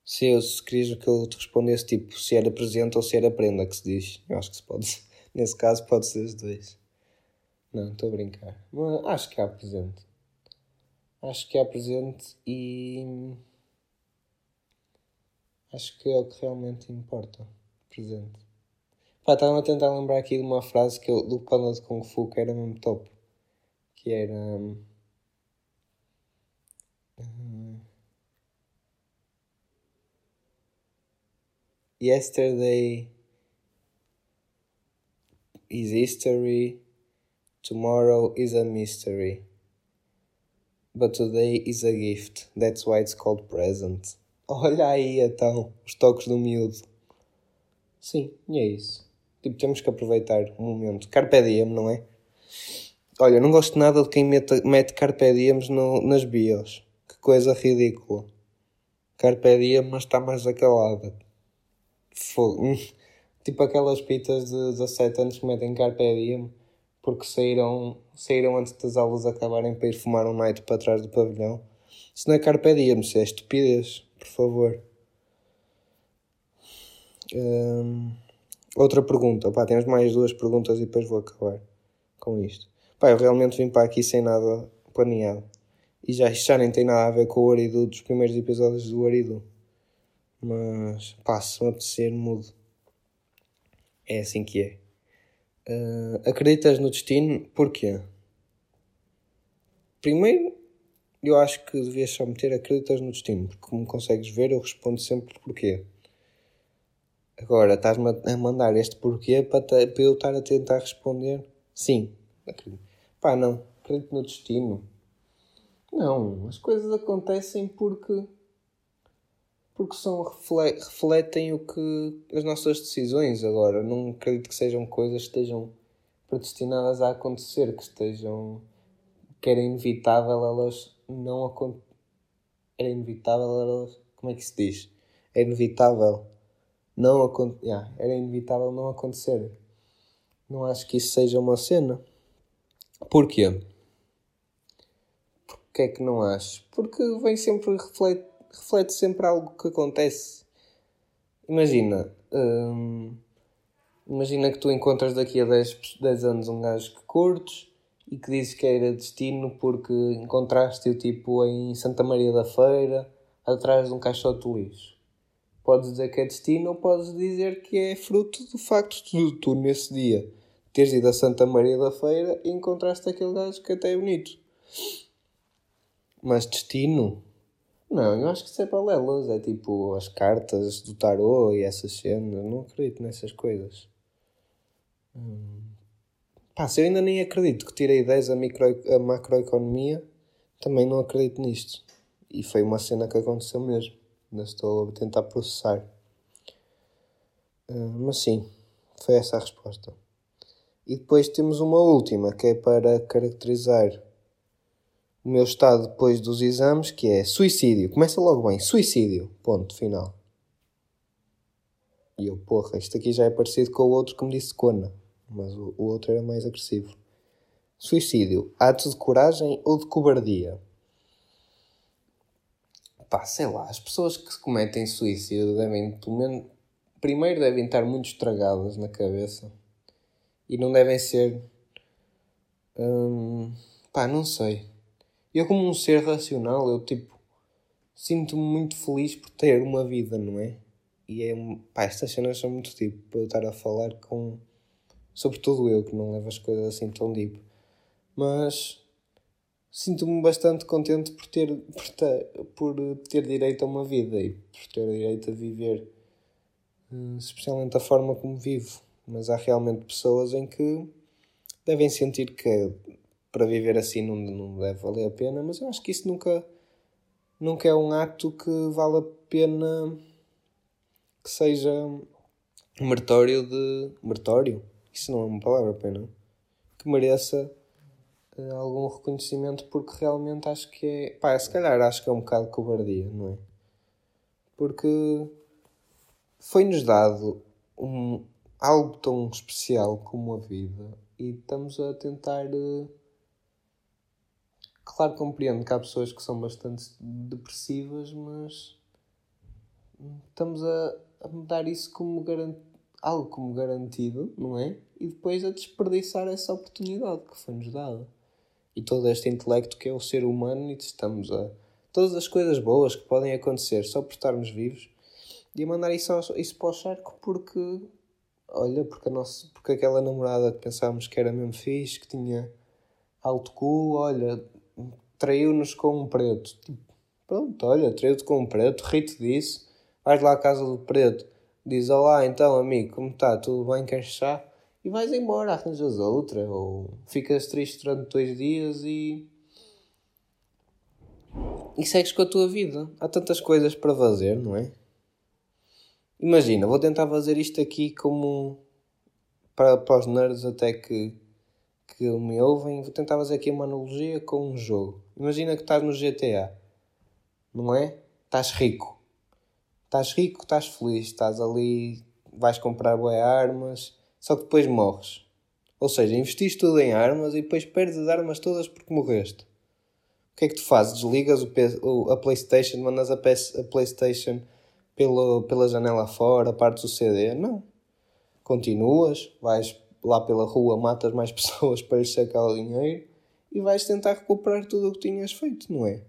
Se, 0.06 0.28
eu, 0.28 0.42
se 0.42 0.64
querias 0.64 0.98
que 0.98 1.08
eu 1.08 1.28
te 1.28 1.38
respondesse, 1.38 1.86
tipo, 1.86 2.18
se 2.18 2.36
era 2.36 2.50
presente 2.52 2.98
ou 2.98 3.04
se 3.04 3.16
era 3.18 3.30
prenda 3.30 3.66
que 3.66 3.76
se 3.76 3.84
diz. 3.84 4.24
Eu 4.30 4.38
acho 4.38 4.52
que 4.52 4.58
se 4.58 4.64
pode. 4.64 5.04
Nesse 5.34 5.56
caso, 5.56 5.86
pode 5.86 6.06
ser 6.08 6.24
os 6.24 6.36
dois. 6.36 6.78
Não, 7.74 7.92
estou 7.92 8.10
a 8.10 8.12
brincar. 8.12 8.68
Mas 8.72 9.06
acho 9.06 9.30
que 9.30 9.42
há 9.42 9.48
presente. 9.48 10.08
Acho 11.22 11.50
que 11.50 11.58
há 11.58 11.66
presente 11.66 12.38
e. 12.46 13.36
Acho 15.74 15.98
que 16.00 16.10
é 16.10 16.18
o 16.18 16.26
que 16.26 16.42
realmente 16.42 16.92
importa. 16.92 17.48
Presente. 17.90 18.49
Pá, 19.30 19.36
estava 19.36 19.60
a 19.60 19.62
tentar 19.62 19.96
lembrar 19.96 20.18
aqui 20.18 20.38
de 20.38 20.42
uma 20.42 20.60
frase 20.60 21.00
que 21.00 21.12
eu, 21.12 21.22
do 21.22 21.40
Panda 21.40 21.72
de 21.72 21.84
Kung 21.84 22.04
Fu 22.04 22.28
que 22.28 22.40
era 22.40 22.52
mesmo 22.52 22.80
top. 22.80 23.08
Que 23.96 24.12
era. 24.12 24.34
Um, 24.34 24.84
uh, 27.20 27.80
yesterday 32.02 33.08
is 35.70 35.92
history, 35.92 36.82
tomorrow 37.62 38.34
is 38.36 38.56
a 38.56 38.64
mystery. 38.64 39.44
But 40.96 41.14
today 41.14 41.58
is 41.68 41.84
a 41.84 41.92
gift, 41.92 42.50
that's 42.58 42.88
why 42.88 43.00
it's 43.00 43.14
called 43.14 43.48
present. 43.48 44.18
Olha 44.50 44.88
aí 44.88 45.20
então, 45.20 45.72
os 45.86 45.94
toques 45.94 46.28
do 46.28 46.36
miúdo. 46.36 46.82
Sim, 48.02 48.32
e 48.50 48.58
é 48.58 48.66
isso. 48.66 49.09
Tipo, 49.42 49.58
temos 49.58 49.82
que 49.82 49.90
aproveitar 49.90 50.44
o 50.58 50.64
momento. 50.64 51.08
Carpe 51.10 51.42
diem, 51.42 51.66
não 51.66 51.90
é? 51.90 52.04
Olha, 53.20 53.40
não 53.40 53.52
gosto 53.52 53.78
nada 53.78 54.02
de 54.02 54.10
quem 54.10 54.24
mete, 54.24 54.62
mete 54.66 54.94
carpe 54.94 55.34
diems 55.34 55.70
no, 55.70 56.02
nas 56.02 56.24
bios. 56.24 56.88
Que 57.08 57.18
coisa 57.20 57.54
ridícula. 57.54 58.26
Carpe 59.18 59.58
diem, 59.58 59.82
mas 59.82 60.04
está 60.04 60.20
mais 60.20 60.48
acalada. 60.48 61.14
Fogo. 62.16 62.64
Tipo 63.44 63.64
aquelas 63.64 64.02
pitas 64.02 64.46
de 64.50 64.72
17 64.72 65.22
anos 65.22 65.40
que 65.40 65.46
metem 65.46 65.74
carpe 65.74 66.04
diem 66.16 66.54
porque 67.02 67.26
saíram, 67.26 67.98
saíram 68.14 68.58
antes 68.58 68.74
das 68.74 68.98
aulas 68.98 69.26
acabarem 69.26 69.74
para 69.74 69.88
ir 69.88 69.94
fumar 69.94 70.28
um 70.28 70.34
night 70.34 70.62
para 70.62 70.78
trás 70.78 71.02
do 71.02 71.10
pavilhão. 71.10 71.62
Isso 72.14 72.28
não 72.28 72.36
é 72.36 72.40
carpe 72.40 72.74
diem, 72.74 73.00
isso 73.00 73.18
é 73.18 73.24
estupidez. 73.24 74.06
Por 74.18 74.28
favor. 74.28 74.82
Hum... 77.34 78.12
Outra 78.76 79.02
pergunta. 79.02 79.52
Pá, 79.52 79.66
temos 79.66 79.86
mais 79.86 80.14
duas 80.14 80.34
perguntas 80.34 80.78
e 80.80 80.86
depois 80.86 81.08
vou 81.08 81.20
acabar 81.20 81.60
com 82.20 82.44
isto. 82.44 82.70
Pá, 83.00 83.10
eu 83.10 83.18
realmente 83.18 83.58
vim 83.58 83.70
para 83.70 83.84
aqui 83.84 84.04
sem 84.04 84.22
nada 84.22 84.70
planeado. 84.94 85.44
E 86.08 86.14
já, 86.14 86.32
já 86.32 86.58
nem 86.58 86.72
tem 86.72 86.84
nada 86.84 87.08
a 87.08 87.12
ver 87.12 87.28
com 87.28 87.42
o 87.42 87.52
Aridu 87.52 87.86
dos 87.86 88.02
primeiros 88.02 88.36
episódios 88.36 88.90
do 88.90 89.06
Aridu. 89.06 89.44
Mas, 90.42 91.14
pá, 91.24 91.42
se 91.42 91.62
me 91.64 91.70
apetecer, 91.70 92.12
mudo. 92.12 92.48
É 94.08 94.22
assim 94.22 94.44
que 94.44 94.62
é. 94.62 94.78
Uh, 95.70 96.30
acreditas 96.30 96.80
no 96.80 96.90
destino? 96.90 97.46
Porquê? 97.54 98.02
Primeiro, 100.02 100.56
eu 101.22 101.38
acho 101.38 101.64
que 101.66 101.80
devias 101.82 102.12
só 102.12 102.26
meter 102.26 102.54
acreditas 102.54 103.02
no 103.02 103.12
destino, 103.12 103.48
porque 103.50 103.62
como 103.62 103.86
consegues 103.86 104.30
ver, 104.30 104.52
eu 104.52 104.60
respondo 104.60 105.00
sempre 105.00 105.38
porquê. 105.40 105.84
Agora, 107.42 107.76
estás-me 107.76 108.10
a 108.10 108.38
mandar 108.38 108.76
este 108.76 108.98
porquê 108.98 109.42
para, 109.42 109.62
para 109.62 110.04
eu 110.04 110.14
estar 110.14 110.36
a 110.36 110.42
tentar 110.42 110.80
responder 110.80 111.46
sim. 111.74 112.14
Acredito. 112.46 112.84
Pá, 113.22 113.36
não. 113.36 113.64
Acredito 113.82 114.14
no 114.14 114.22
destino. 114.22 114.84
Não. 115.92 116.48
As 116.48 116.58
coisas 116.58 116.92
acontecem 116.92 117.68
porque. 117.68 118.26
Porque 119.74 119.96
são, 119.96 120.24
refletem 120.24 121.54
o 121.54 121.60
que. 121.60 122.22
as 122.34 122.44
nossas 122.44 122.80
decisões. 122.82 123.44
Agora, 123.44 123.82
não 123.82 124.10
acredito 124.10 124.50
que 124.50 124.56
sejam 124.56 124.86
coisas 124.86 125.22
que 125.22 125.28
estejam 125.28 125.72
predestinadas 126.28 127.02
a 127.02 127.12
acontecer, 127.12 127.74
que 127.76 127.84
estejam. 127.84 128.62
que 129.40 129.50
era 129.50 129.62
inevitável 129.62 130.44
elas 130.44 130.94
não 131.08 131.46
acontecer. 131.46 131.86
Era 132.78 132.90
inevitável 132.90 133.62
elas. 133.62 133.98
como 134.18 134.34
é 134.34 134.36
que 134.36 134.44
se 134.44 134.56
diz? 134.58 134.92
É 135.34 135.42
inevitável 135.42 136.29
não 137.00 137.58
yeah, 137.64 137.90
era 137.98 138.14
inevitável 138.14 138.74
não 138.74 138.90
acontecer. 138.90 139.50
Não 140.50 140.66
acho 140.66 140.86
que 140.86 140.98
isso 140.98 141.14
seja 141.14 141.40
uma 141.40 141.56
cena. 141.56 142.02
Porquê? 143.10 143.62
Porquê 145.48 145.84
é 145.84 145.88
que 145.88 146.04
não 146.04 146.22
acho? 146.22 146.66
Porque 146.72 147.02
vem 147.24 147.38
sempre, 147.38 147.72
reflete, 147.72 148.26
reflete 148.52 148.92
sempre 148.92 149.26
algo 149.26 149.52
que 149.52 149.70
acontece. 149.70 150.44
Imagina, 151.48 152.14
hum, 152.34 153.16
imagina 154.06 154.52
que 154.52 154.60
tu 154.60 154.70
encontras 154.70 155.14
daqui 155.14 155.40
a 155.40 155.46
10, 155.46 156.00
10 156.02 156.24
anos 156.26 156.50
um 156.50 156.60
gajo 156.60 156.96
que 156.96 157.04
curtes 157.04 157.70
e 158.12 158.18
que 158.18 158.30
dizes 158.30 158.56
que 158.56 158.68
era 158.68 158.92
destino 158.92 159.52
porque 159.52 159.94
encontraste-o 159.94 160.98
tipo 160.98 161.46
em 161.46 161.74
Santa 161.76 162.04
Maria 162.04 162.34
da 162.34 162.44
Feira 162.44 163.10
atrás 163.46 163.88
de 163.88 163.94
um 163.94 164.00
caixote 164.00 164.46
de 164.46 164.54
lixo. 164.54 164.99
Podes 165.70 165.92
dizer 165.92 166.10
que 166.10 166.20
é 166.20 166.26
destino 166.26 166.70
ou 166.72 166.76
podes 166.76 167.16
dizer 167.16 167.62
que 167.62 167.78
é 167.78 167.96
fruto 167.96 168.44
do 168.46 168.58
facto 168.58 169.04
de 169.04 169.36
tu, 169.36 169.54
nesse 169.54 169.94
dia, 169.94 170.28
teres 170.74 170.94
ido 170.94 171.08
a 171.08 171.14
Santa 171.14 171.46
Maria 171.46 171.78
da 171.78 171.92
Feira 171.92 172.42
e 172.44 172.50
encontraste 172.50 173.08
aquele 173.08 173.36
gajo 173.36 173.62
que 173.62 173.74
até 173.74 173.92
é 173.92 173.96
bonito. 173.96 174.32
Mas 176.24 176.48
destino? 176.48 177.24
Não, 177.88 178.20
eu 178.20 178.30
acho 178.30 178.46
que 178.46 178.50
isso 178.50 178.60
é 178.64 178.66
balelas. 178.66 179.30
É 179.30 179.38
tipo 179.38 179.94
as 179.94 180.08
cartas 180.08 180.82
do 180.82 180.96
tarô 180.96 181.54
e 181.54 181.62
essas 181.62 181.98
cenas. 181.98 182.44
Não 182.44 182.62
acredito 182.62 183.04
nessas 183.04 183.32
coisas. 183.32 183.88
Hum. 185.16 185.62
Pá, 186.56 186.68
se 186.68 186.82
eu 186.82 186.86
ainda 186.86 187.00
nem 187.00 187.22
acredito 187.22 187.68
que 187.68 187.76
tirei 187.76 188.04
10 188.04 188.32
a, 188.32 188.36
micro, 188.36 188.66
a 188.92 188.98
macroeconomia, 188.98 190.04
também 190.60 190.88
não 190.88 190.98
acredito 190.98 191.40
nisto. 191.40 191.84
E 192.28 192.42
foi 192.42 192.64
uma 192.64 192.80
cena 192.80 193.08
que 193.08 193.20
aconteceu 193.20 193.60
mesmo. 193.60 193.99
Ainda 194.32 194.44
estou 194.44 194.90
a 194.90 194.92
tentar 194.92 195.24
processar. 195.24 195.86
Uh, 197.70 197.90
mas 198.00 198.18
sim, 198.20 198.46
foi 199.04 199.16
essa 199.16 199.38
a 199.38 199.40
resposta. 199.40 199.94
E 200.86 200.98
depois 200.98 201.28
temos 201.30 201.60
uma 201.60 201.80
última, 201.80 202.34
que 202.34 202.48
é 202.48 202.56
para 202.56 203.00
caracterizar 203.02 203.92
o 205.24 205.30
meu 205.30 205.44
estado 205.44 205.88
depois 205.88 206.20
dos 206.20 206.42
exames, 206.42 206.92
que 206.92 207.08
é 207.08 207.24
suicídio. 207.24 207.90
Começa 207.90 208.20
logo 208.20 208.48
bem, 208.48 208.60
suicídio. 208.60 209.30
Ponto 209.44 209.76
final. 209.76 210.16
E 212.18 212.28
eu, 212.28 212.38
porra, 212.38 212.78
isto 212.78 212.98
aqui 212.98 213.14
já 213.14 213.26
é 213.26 213.30
parecido 213.30 213.72
com 213.72 213.84
o 213.84 213.90
outro 213.92 214.16
que 214.16 214.26
me 214.26 214.32
disse 214.32 214.54
cona 214.54 214.92
mas 215.30 215.56
o, 215.56 215.74
o 215.78 215.84
outro 215.86 216.12
era 216.12 216.24
mais 216.24 216.46
agressivo. 216.46 216.98
Suicídio, 217.78 218.54
ato 218.60 218.90
de 218.90 218.96
coragem 218.96 219.62
ou 219.64 219.78
de 219.78 219.86
cobardia? 219.86 220.60
Pá, 223.10 223.26
sei 223.26 223.48
lá, 223.48 223.70
as 223.70 223.80
pessoas 223.80 224.18
que 224.18 224.40
cometem 224.40 224.86
suicídio 224.86 225.58
devem, 225.58 225.92
pelo 225.94 226.18
menos, 226.18 226.46
primeiro 227.02 227.40
devem 227.40 227.66
estar 227.66 227.84
muito 227.84 228.06
estragadas 228.08 228.78
na 228.78 228.88
cabeça 228.88 229.52
e 230.48 230.58
não 230.58 230.72
devem 230.72 231.00
ser. 231.00 231.42
Hum, 232.78 233.52
pá, 233.92 234.08
não 234.08 234.24
sei. 234.24 234.66
Eu, 235.34 235.48
como 235.48 235.68
um 235.68 235.74
ser 235.74 236.06
racional, 236.06 236.70
eu 236.70 236.80
tipo. 236.86 237.18
Sinto-me 237.96 238.42
muito 238.42 238.78
feliz 238.78 239.16
por 239.16 239.30
ter 239.32 239.62
uma 239.62 239.84
vida, 239.86 240.18
não 240.18 240.40
é? 240.40 240.56
E 241.08 241.24
é. 241.24 241.36
Pá, 241.74 241.84
estas 241.84 242.12
cenas 242.12 242.38
são 242.40 242.50
muito 242.50 242.74
tipo 242.76 242.98
para 243.10 243.20
eu 243.20 243.26
estar 243.26 243.46
a 243.46 243.52
falar 243.52 243.94
com 243.96 244.40
Sobretudo 245.20 245.68
eu, 245.70 245.84
que 245.84 245.94
não 245.94 246.14
levo 246.14 246.30
as 246.30 246.38
coisas 246.38 246.76
assim 246.76 246.90
tão 246.92 247.12
deep. 247.12 247.42
Mas 248.16 248.82
sinto-me 249.72 250.22
bastante 250.22 250.66
contente 250.66 251.12
por 251.12 251.28
ter, 251.28 251.56
por 251.56 251.90
ter, 251.90 252.26
por 252.56 252.76
ter 253.10 253.26
direito 253.26 253.64
a 253.64 253.68
uma 253.68 253.86
vida 253.86 254.18
e 254.18 254.32
por 254.32 254.68
ter 254.74 254.90
direito 254.92 255.32
a 255.32 255.34
viver, 255.34 255.88
eh, 256.92 257.18
especialmente 257.18 257.74
da 257.74 257.80
forma 257.80 258.16
como 258.16 258.38
vivo. 258.38 258.82
Mas 259.08 259.30
há 259.30 259.36
realmente 259.36 259.86
pessoas 259.86 260.34
em 260.34 260.46
que 260.46 260.88
devem 261.66 261.90
sentir 261.90 262.34
que 262.36 262.72
para 263.32 263.46
viver 263.46 263.78
assim 263.78 264.02
não, 264.06 264.16
não 264.16 264.60
deve 264.60 264.80
valer 264.80 265.08
a 265.08 265.12
pena, 265.12 265.44
mas 265.44 265.62
eu 265.62 265.70
acho 265.70 265.82
que 265.82 265.92
isso 265.92 266.08
nunca, 266.08 266.46
nunca 267.40 267.68
é 267.68 267.76
um 267.76 267.92
ato 267.92 268.32
que 268.32 268.50
vale 268.72 268.98
a 268.98 269.02
pena 269.30 269.98
que 271.24 271.30
seja 271.30 271.72
meritório 272.80 273.46
de. 273.48 273.92
meritório? 274.02 274.64
isso 274.94 275.12
não 275.12 275.22
é 275.22 275.26
uma 275.26 275.40
palavra, 275.40 275.74
pena, 275.74 276.10
que 276.78 276.90
mereça 276.90 277.52
algum 278.52 278.88
reconhecimento, 278.88 279.66
porque 279.66 279.94
realmente 280.00 280.48
acho 280.48 280.70
que 280.72 280.86
é. 280.86 281.10
Pá, 281.12 281.38
se 281.38 281.50
calhar 281.50 281.80
acho 281.82 282.04
que 282.04 282.10
é 282.10 282.14
um 282.14 282.20
bocado 282.20 282.48
cobardia, 282.48 283.10
não 283.12 283.34
é? 283.34 283.38
Porque 284.58 285.28
foi-nos 286.40 286.84
dado 286.84 287.42
um, 287.78 288.24
algo 288.60 288.98
tão 288.98 289.30
especial 289.30 289.98
como 289.98 290.34
a 290.34 290.38
vida 290.38 290.98
e 291.18 291.32
estamos 291.32 291.80
a 291.80 291.94
tentar. 291.94 292.46
Uh, 292.48 292.90
claro, 294.84 295.16
compreendo 295.16 295.64
que 295.64 295.74
há 295.74 295.80
pessoas 295.80 296.12
que 296.12 296.22
são 296.22 296.40
bastante 296.40 296.92
depressivas, 297.00 298.12
mas 298.14 298.78
estamos 300.30 300.64
a, 300.64 300.96
a 301.22 301.28
dar 301.28 301.68
isso 301.68 301.92
como 301.92 302.22
garantia 302.22 302.70
algo 303.02 303.30
como 303.30 303.54
garantido, 303.54 304.34
não 304.38 304.58
é? 304.58 304.78
E 305.00 305.08
depois 305.08 305.44
a 305.44 305.52
desperdiçar 305.52 306.28
essa 306.28 306.54
oportunidade 306.54 307.22
que 307.30 307.38
foi-nos 307.38 307.72
dada. 307.72 308.08
E 308.80 308.82
todo 308.82 309.10
este 309.10 309.28
intelecto 309.28 309.78
que 309.78 309.90
é 309.90 309.94
o 309.94 310.00
ser 310.00 310.24
humano 310.24 310.72
e 310.72 310.74
estamos 310.76 311.30
a. 311.32 311.50
Todas 311.92 312.16
as 312.16 312.30
coisas 312.30 312.60
boas 312.60 312.96
que 312.96 313.06
podem 313.06 313.34
acontecer 313.34 313.84
só 313.84 314.02
por 314.02 314.14
estarmos 314.14 314.50
vivos 314.50 314.90
e 315.54 315.64
a 315.64 315.68
mandar 315.68 315.94
isso, 315.94 316.14
isso 316.38 316.56
para 316.56 316.70
o 316.70 316.74
charco 316.74 317.18
porque. 317.22 317.82
Olha, 318.48 318.86
porque, 318.86 319.10
a 319.10 319.12
nossa, 319.12 319.48
porque 319.54 319.74
aquela 319.74 320.02
namorada 320.02 320.52
que 320.52 320.60
pensávamos 320.60 321.08
que 321.08 321.20
era 321.20 321.32
mesmo 321.32 321.54
fixe, 321.54 322.00
que 322.00 322.08
tinha 322.08 322.50
alto 323.22 323.52
cu, 323.52 323.96
olha, 323.96 324.42
traiu-nos 325.18 325.74
com 325.74 326.02
um 326.02 326.08
preto. 326.08 326.58
Tipo, 326.62 326.94
pronto, 327.28 327.66
olha, 327.66 327.92
traiu-te 327.94 328.24
com 328.24 328.40
um 328.40 328.46
preto, 328.46 328.84
ri-te 328.86 329.18
disso, 329.18 329.68
vais 330.06 330.22
lá 330.22 330.32
à 330.32 330.38
casa 330.38 330.66
do 330.66 330.78
preto 330.78 331.28
diz 331.66 331.90
olá 331.90 332.26
então 332.26 332.56
amigo, 332.58 332.96
como 332.96 333.10
está? 333.10 333.38
Tudo 333.38 333.72
bem? 333.72 333.86
Queres 333.86 334.08
chá? 334.08 334.44
E 334.84 334.90
vais 334.90 335.12
embora, 335.12 335.54
arranjas 335.54 336.00
outra, 336.00 336.42
ou 336.50 336.98
ficas 337.08 337.48
triste 337.48 337.84
durante 337.84 338.10
dois 338.10 338.38
dias 338.38 338.84
e. 338.84 339.28
e 341.78 341.86
segues 341.86 342.12
com 342.12 342.22
a 342.22 342.26
tua 342.26 342.48
vida. 342.48 342.90
Há 343.00 343.08
tantas 343.08 343.42
coisas 343.42 343.76
para 343.76 343.96
fazer, 343.96 344.38
não 344.38 344.56
é? 344.56 344.72
Imagina, 346.20 346.68
vou 346.68 346.80
tentar 346.80 347.08
fazer 347.08 347.38
isto 347.38 347.62
aqui 347.62 347.92
como 347.92 348.60
para, 349.56 349.78
para 349.78 350.00
os 350.00 350.06
nerds 350.06 350.46
até 350.46 350.74
que, 350.74 351.16
que 351.98 352.10
me 352.10 352.42
ouvem. 352.42 352.82
Vou 352.82 352.92
tentar 352.92 353.18
fazer 353.18 353.36
aqui 353.36 353.52
uma 353.52 353.66
analogia 353.66 354.20
com 354.20 354.52
um 354.52 354.58
jogo. 354.58 355.02
Imagina 355.16 355.56
que 355.56 355.64
estás 355.64 355.84
no 355.84 355.94
GTA, 355.94 356.54
não 357.54 357.74
é? 357.76 357.98
Estás 358.26 358.52
rico 358.52 359.00
estás 359.90 360.14
rico, 360.14 360.44
estás 360.44 360.68
feliz, 360.68 361.08
estás 361.08 361.42
ali, 361.42 362.06
vais 362.32 362.60
comprar 362.60 362.96
boas 362.96 363.16
armas, 363.16 363.99
só 364.20 364.36
que 364.36 364.44
depois 364.44 364.68
morres. 364.68 365.26
Ou 365.80 365.88
seja, 365.88 366.16
investiste 366.16 366.60
tudo 366.60 366.80
em 366.80 366.94
armas 366.94 367.34
e 367.34 367.42
depois 367.42 367.66
perdes 367.66 367.98
as 367.98 368.08
armas 368.08 368.40
todas 368.40 368.68
porque 368.68 368.94
morreste. 368.94 369.44
O 370.34 370.36
que 370.36 370.46
é 370.46 370.48
que 370.50 370.56
tu 370.56 370.64
fazes? 370.64 371.02
Desligas 371.02 371.46
o, 371.82 372.12
a 372.12 372.18
Playstation, 372.18 372.78
mandas 372.80 373.10
a, 373.10 373.16
a 373.16 373.64
Playstation 373.64 374.42
pelo, 374.96 375.44
pela 375.44 375.70
janela 375.70 376.08
fora, 376.08 376.52
partes 376.52 376.84
o 376.84 376.88
CD? 376.88 377.34
Não. 377.34 377.64
Continuas, 378.44 379.32
vais 379.42 379.80
lá 380.04 380.22
pela 380.22 380.46
rua, 380.46 380.78
matas 380.78 381.14
mais 381.14 381.32
pessoas 381.34 381.82
para 381.82 382.00
lhes 382.00 382.14
sacar 382.14 382.44
o 382.44 382.56
dinheiro 382.56 383.08
e 383.52 383.62
vais 383.62 383.86
tentar 383.86 384.14
recuperar 384.14 384.66
tudo 384.66 384.90
o 384.90 384.92
que 384.94 385.00
tinhas 385.00 385.32
feito, 385.32 385.72
não 385.72 385.86
é? 385.86 386.02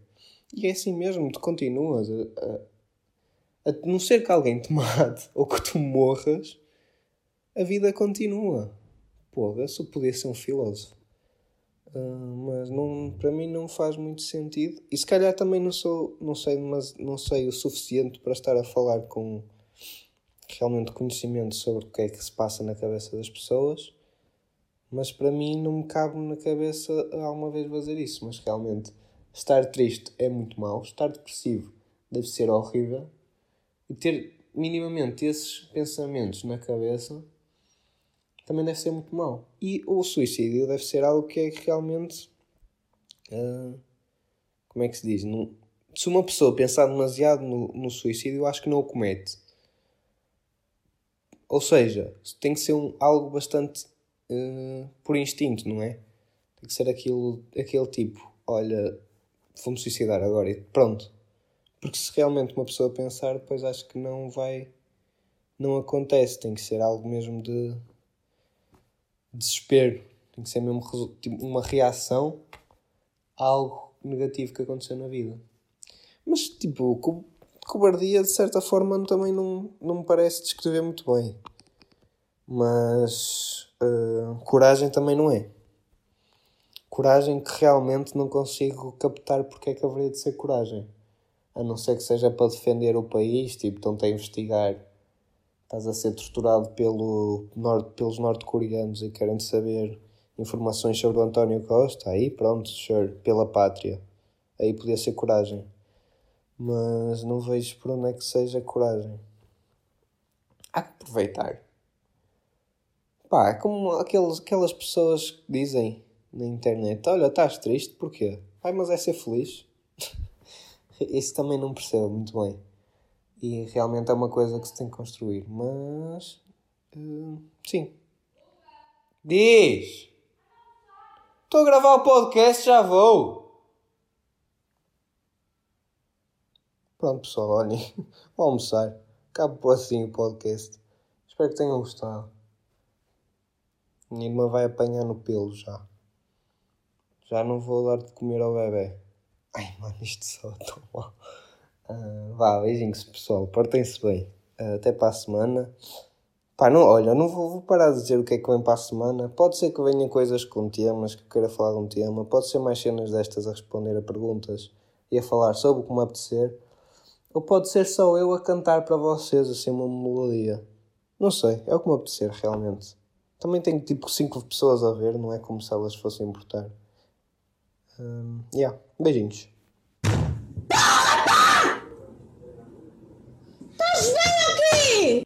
E 0.54 0.66
é 0.66 0.72
assim 0.72 0.94
mesmo, 0.94 1.30
tu 1.30 1.38
continuas 1.38 2.08
a, 2.10 3.70
a 3.70 3.72
não 3.84 4.00
ser 4.00 4.24
que 4.24 4.32
alguém 4.32 4.60
te 4.60 4.72
mate 4.74 5.30
ou 5.34 5.46
que 5.46 5.62
tu 5.62 5.78
morras, 5.78 6.58
a 7.60 7.64
vida 7.64 7.92
continua. 7.92 8.72
Porra, 9.30 9.62
eu 9.62 9.68
só 9.68 9.84
podia 9.84 10.12
ser 10.12 10.28
um 10.28 10.34
filósofo. 10.34 10.96
Uh, 11.94 12.36
mas 12.46 12.70
não, 12.70 13.14
para 13.18 13.30
mim 13.30 13.50
não 13.50 13.68
faz 13.68 13.96
muito 13.96 14.22
sentido. 14.22 14.80
E 14.90 14.96
se 14.96 15.04
calhar 15.04 15.34
também 15.34 15.60
não 15.60 15.72
sou, 15.72 16.16
não 16.20 16.34
sei, 16.34 16.58
mas 16.58 16.94
não 16.96 17.18
sei 17.18 17.48
o 17.48 17.52
suficiente 17.52 18.18
para 18.20 18.32
estar 18.32 18.56
a 18.56 18.64
falar 18.64 19.02
com 19.02 19.42
realmente 20.48 20.92
conhecimento 20.92 21.54
sobre 21.54 21.84
o 21.84 21.90
que 21.90 22.02
é 22.02 22.08
que 22.08 22.22
se 22.22 22.32
passa 22.32 22.62
na 22.62 22.74
cabeça 22.74 23.16
das 23.16 23.28
pessoas. 23.28 23.92
Mas 24.90 25.12
para 25.12 25.30
mim 25.30 25.60
não 25.60 25.72
me 25.78 25.84
cabe 25.84 26.18
na 26.18 26.36
cabeça 26.36 26.92
alguma 27.12 27.50
vez 27.50 27.68
fazer 27.68 27.98
isso. 27.98 28.24
Mas 28.24 28.38
realmente 28.38 28.92
estar 29.32 29.64
triste 29.66 30.12
é 30.18 30.28
muito 30.28 30.60
mau, 30.60 30.82
estar 30.82 31.08
depressivo 31.08 31.72
deve 32.10 32.26
ser 32.26 32.50
horrível 32.50 33.08
e 33.88 33.94
ter 33.94 34.34
minimamente 34.54 35.24
esses 35.24 35.60
pensamentos 35.72 36.42
na 36.42 36.58
cabeça 36.58 37.22
também 38.50 38.64
deve 38.64 38.80
ser 38.80 38.90
muito 38.90 39.14
mau. 39.14 39.48
E 39.62 39.80
o 39.86 40.02
suicídio 40.02 40.66
deve 40.66 40.82
ser 40.82 41.04
algo 41.04 41.24
que 41.28 41.38
é 41.38 41.50
realmente. 41.50 42.28
Uh, 43.30 43.78
como 44.66 44.84
é 44.84 44.88
que 44.88 44.96
se 44.96 45.06
diz? 45.06 45.22
No, 45.22 45.54
se 45.94 46.08
uma 46.08 46.20
pessoa 46.24 46.56
pensar 46.56 46.88
demasiado 46.88 47.44
no, 47.44 47.68
no 47.68 47.88
suicídio, 47.88 48.38
eu 48.40 48.46
acho 48.46 48.60
que 48.60 48.68
não 48.68 48.78
o 48.78 48.84
comete. 48.84 49.38
Ou 51.48 51.60
seja, 51.60 52.12
tem 52.40 52.52
que 52.52 52.58
ser 52.58 52.72
um, 52.72 52.92
algo 52.98 53.30
bastante 53.30 53.86
uh, 54.28 54.90
por 55.04 55.16
instinto, 55.16 55.68
não 55.68 55.80
é? 55.80 56.00
Tem 56.56 56.66
que 56.66 56.74
ser 56.74 56.88
aquilo, 56.88 57.44
aquele 57.56 57.86
tipo: 57.86 58.32
olha, 58.44 58.98
vou-me 59.64 59.78
suicidar 59.78 60.24
agora 60.24 60.50
e 60.50 60.60
pronto. 60.60 61.08
Porque 61.80 61.96
se 61.96 62.10
realmente 62.16 62.52
uma 62.56 62.64
pessoa 62.64 62.90
pensar, 62.90 63.34
depois 63.34 63.62
acho 63.62 63.86
que 63.86 63.96
não 63.96 64.28
vai. 64.28 64.68
Não 65.56 65.76
acontece. 65.76 66.40
Tem 66.40 66.52
que 66.52 66.60
ser 66.60 66.80
algo 66.80 67.08
mesmo 67.08 67.40
de 67.40 67.76
desespero. 69.32 70.02
Tem 70.32 70.44
que 70.44 70.50
ser 70.50 70.60
mesmo 70.60 70.80
tipo, 71.20 71.44
uma 71.44 71.62
reação 71.62 72.40
a 73.38 73.44
algo 73.44 73.92
negativo 74.02 74.52
que 74.54 74.62
aconteceu 74.62 74.96
na 74.96 75.08
vida. 75.08 75.38
Mas, 76.26 76.48
tipo, 76.48 76.96
co 76.96 77.24
cobardia, 77.66 78.22
de 78.22 78.30
certa 78.30 78.60
forma, 78.60 79.04
também 79.06 79.32
não, 79.32 79.70
não 79.80 79.96
me 79.96 80.04
parece 80.04 80.42
descrever 80.42 80.82
muito 80.82 81.04
bem. 81.12 81.36
Mas 82.46 83.68
uh, 83.80 84.34
coragem 84.44 84.90
também 84.90 85.14
não 85.14 85.30
é. 85.30 85.48
Coragem 86.88 87.40
que 87.40 87.60
realmente 87.60 88.16
não 88.18 88.28
consigo 88.28 88.92
captar 88.92 89.44
porque 89.44 89.70
é 89.70 89.74
que 89.74 89.86
haveria 89.86 90.10
de 90.10 90.18
ser 90.18 90.32
coragem. 90.32 90.88
A 91.54 91.62
não 91.62 91.76
ser 91.76 91.96
que 91.96 92.02
seja 92.02 92.30
para 92.30 92.48
defender 92.50 92.96
o 92.96 93.04
país, 93.04 93.56
tipo, 93.56 93.76
estão-te 93.76 94.04
a 94.04 94.08
investigar. 94.08 94.74
Estás 95.70 95.86
a 95.86 95.94
ser 95.94 96.16
torturado 96.16 96.70
pelo 96.70 97.46
norte, 97.54 97.92
pelos 97.92 98.18
norte-coreanos 98.18 99.02
e 99.02 99.10
querem 99.10 99.38
saber 99.38 100.02
informações 100.36 100.98
sobre 100.98 101.18
o 101.18 101.22
António 101.22 101.64
Costa. 101.64 102.10
Aí, 102.10 102.28
pronto, 102.28 102.68
sure, 102.68 103.12
pela 103.22 103.46
pátria. 103.46 104.02
Aí 104.58 104.74
podia 104.74 104.96
ser 104.96 105.12
coragem. 105.12 105.64
Mas 106.58 107.22
não 107.22 107.38
vejo 107.38 107.78
por 107.78 107.92
onde 107.92 108.08
é 108.08 108.12
que 108.12 108.24
seja 108.24 108.60
coragem. 108.60 109.20
Há 110.72 110.82
que 110.82 110.90
aproveitar. 110.90 111.62
Pá, 113.28 113.50
é 113.50 113.54
como 113.54 113.92
aqueles, 113.92 114.40
aquelas 114.40 114.72
pessoas 114.72 115.30
que 115.30 115.44
dizem 115.48 116.04
na 116.32 116.46
internet: 116.46 117.08
Olha, 117.08 117.26
estás 117.26 117.58
triste, 117.58 117.94
porquê? 117.94 118.42
Ai, 118.64 118.72
mas 118.72 118.90
é 118.90 118.96
ser 118.96 119.14
feliz. 119.14 119.64
Isso 120.98 121.32
também 121.32 121.60
não 121.60 121.72
percebo 121.72 122.08
muito 122.08 122.36
bem. 122.36 122.58
E 123.40 123.64
realmente 123.64 124.10
é 124.10 124.14
uma 124.14 124.28
coisa 124.28 124.60
que 124.60 124.68
se 124.68 124.76
tem 124.76 124.88
que 124.90 124.96
construir. 124.96 125.44
Mas. 125.48 126.42
Uh, 126.94 127.42
sim. 127.66 127.94
Diz! 129.24 130.10
Estou 131.44 131.62
a 131.62 131.64
gravar 131.64 131.94
o 131.96 132.02
podcast, 132.02 132.64
já 132.64 132.82
vou! 132.82 133.40
Pronto, 136.96 137.22
pessoal, 137.22 137.48
olhem. 137.48 137.94
Vou 138.36 138.46
almoçar. 138.46 138.94
Acabo 139.30 139.70
assim 139.70 140.04
o 140.04 140.12
podcast. 140.12 140.78
Espero 141.26 141.48
que 141.48 141.56
tenham 141.56 141.78
gostado. 141.78 142.30
Minha 144.10 144.28
irmã 144.28 144.48
vai 144.48 144.64
apanhar 144.66 145.04
no 145.04 145.14
pelo 145.14 145.54
já. 145.54 145.86
Já 147.24 147.42
não 147.42 147.58
vou 147.58 147.86
dar 147.86 148.04
de 148.04 148.12
comer 148.12 148.42
ao 148.42 148.52
bebê. 148.52 148.98
Ai, 149.56 149.76
mano, 149.78 149.96
isto 150.02 150.24
só 150.24 150.50
tão 150.66 150.82
mal. 150.92 151.14
Uh, 151.90 152.34
vá, 152.34 152.60
beijinhos, 152.60 153.02
pessoal. 153.04 153.46
Portem-se 153.48 154.00
bem. 154.00 154.28
Uh, 154.60 154.76
até 154.76 154.92
para 154.92 155.08
a 155.08 155.12
semana. 155.12 155.74
Pá, 156.56 156.70
não, 156.70 156.82
olha, 156.82 157.14
não 157.14 157.28
vou, 157.28 157.50
vou, 157.50 157.62
parar 157.62 157.90
de 157.90 158.02
dizer 158.02 158.18
o 158.18 158.24
que 158.24 158.34
é 158.34 158.38
que 158.38 158.48
vem 158.48 158.62
para 158.62 158.74
a 158.74 158.76
semana. 158.76 159.28
Pode 159.28 159.56
ser 159.56 159.70
que 159.70 159.82
venha 159.82 160.08
coisas 160.08 160.44
com 160.44 160.68
temas, 160.68 161.14
que 161.14 161.22
eu 161.22 161.28
queira 161.28 161.48
falar 161.48 161.72
de 161.72 161.78
um 161.78 161.88
tema. 161.88 162.24
Pode 162.24 162.48
ser 162.48 162.58
mais 162.58 162.78
cenas 162.78 163.10
destas 163.10 163.46
a 163.46 163.50
responder 163.50 163.96
a 163.96 164.02
perguntas 164.02 164.70
e 165.10 165.18
a 165.18 165.22
falar 165.22 165.54
sobre 165.54 165.82
como 165.84 166.00
apetecer. 166.00 166.56
Ou 167.32 167.40
pode 167.40 167.68
ser 167.68 167.86
só 167.86 168.16
eu 168.18 168.32
a 168.34 168.40
cantar 168.40 168.84
para 168.84 168.96
vocês 168.96 169.48
assim 169.48 169.70
uma 169.70 169.88
melodia. 169.88 170.62
Não 171.18 171.30
sei, 171.30 171.62
é 171.66 171.74
o 171.74 171.80
que 171.80 171.88
me 171.88 171.94
apetecer 171.94 172.30
realmente. 172.30 172.96
Também 173.38 173.60
tenho 173.60 173.80
tipo 173.80 174.08
5 174.08 174.44
pessoas 174.44 174.84
a 174.84 174.92
ver, 174.92 175.18
não 175.18 175.32
é 175.32 175.38
como 175.38 175.60
se 175.60 175.72
elas 175.72 175.94
fossem 175.94 176.28
importar. 176.28 176.68
Um, 177.98 178.40
yeah, 178.54 178.78
beijinhos. 178.98 179.48
Oi! 184.72 185.22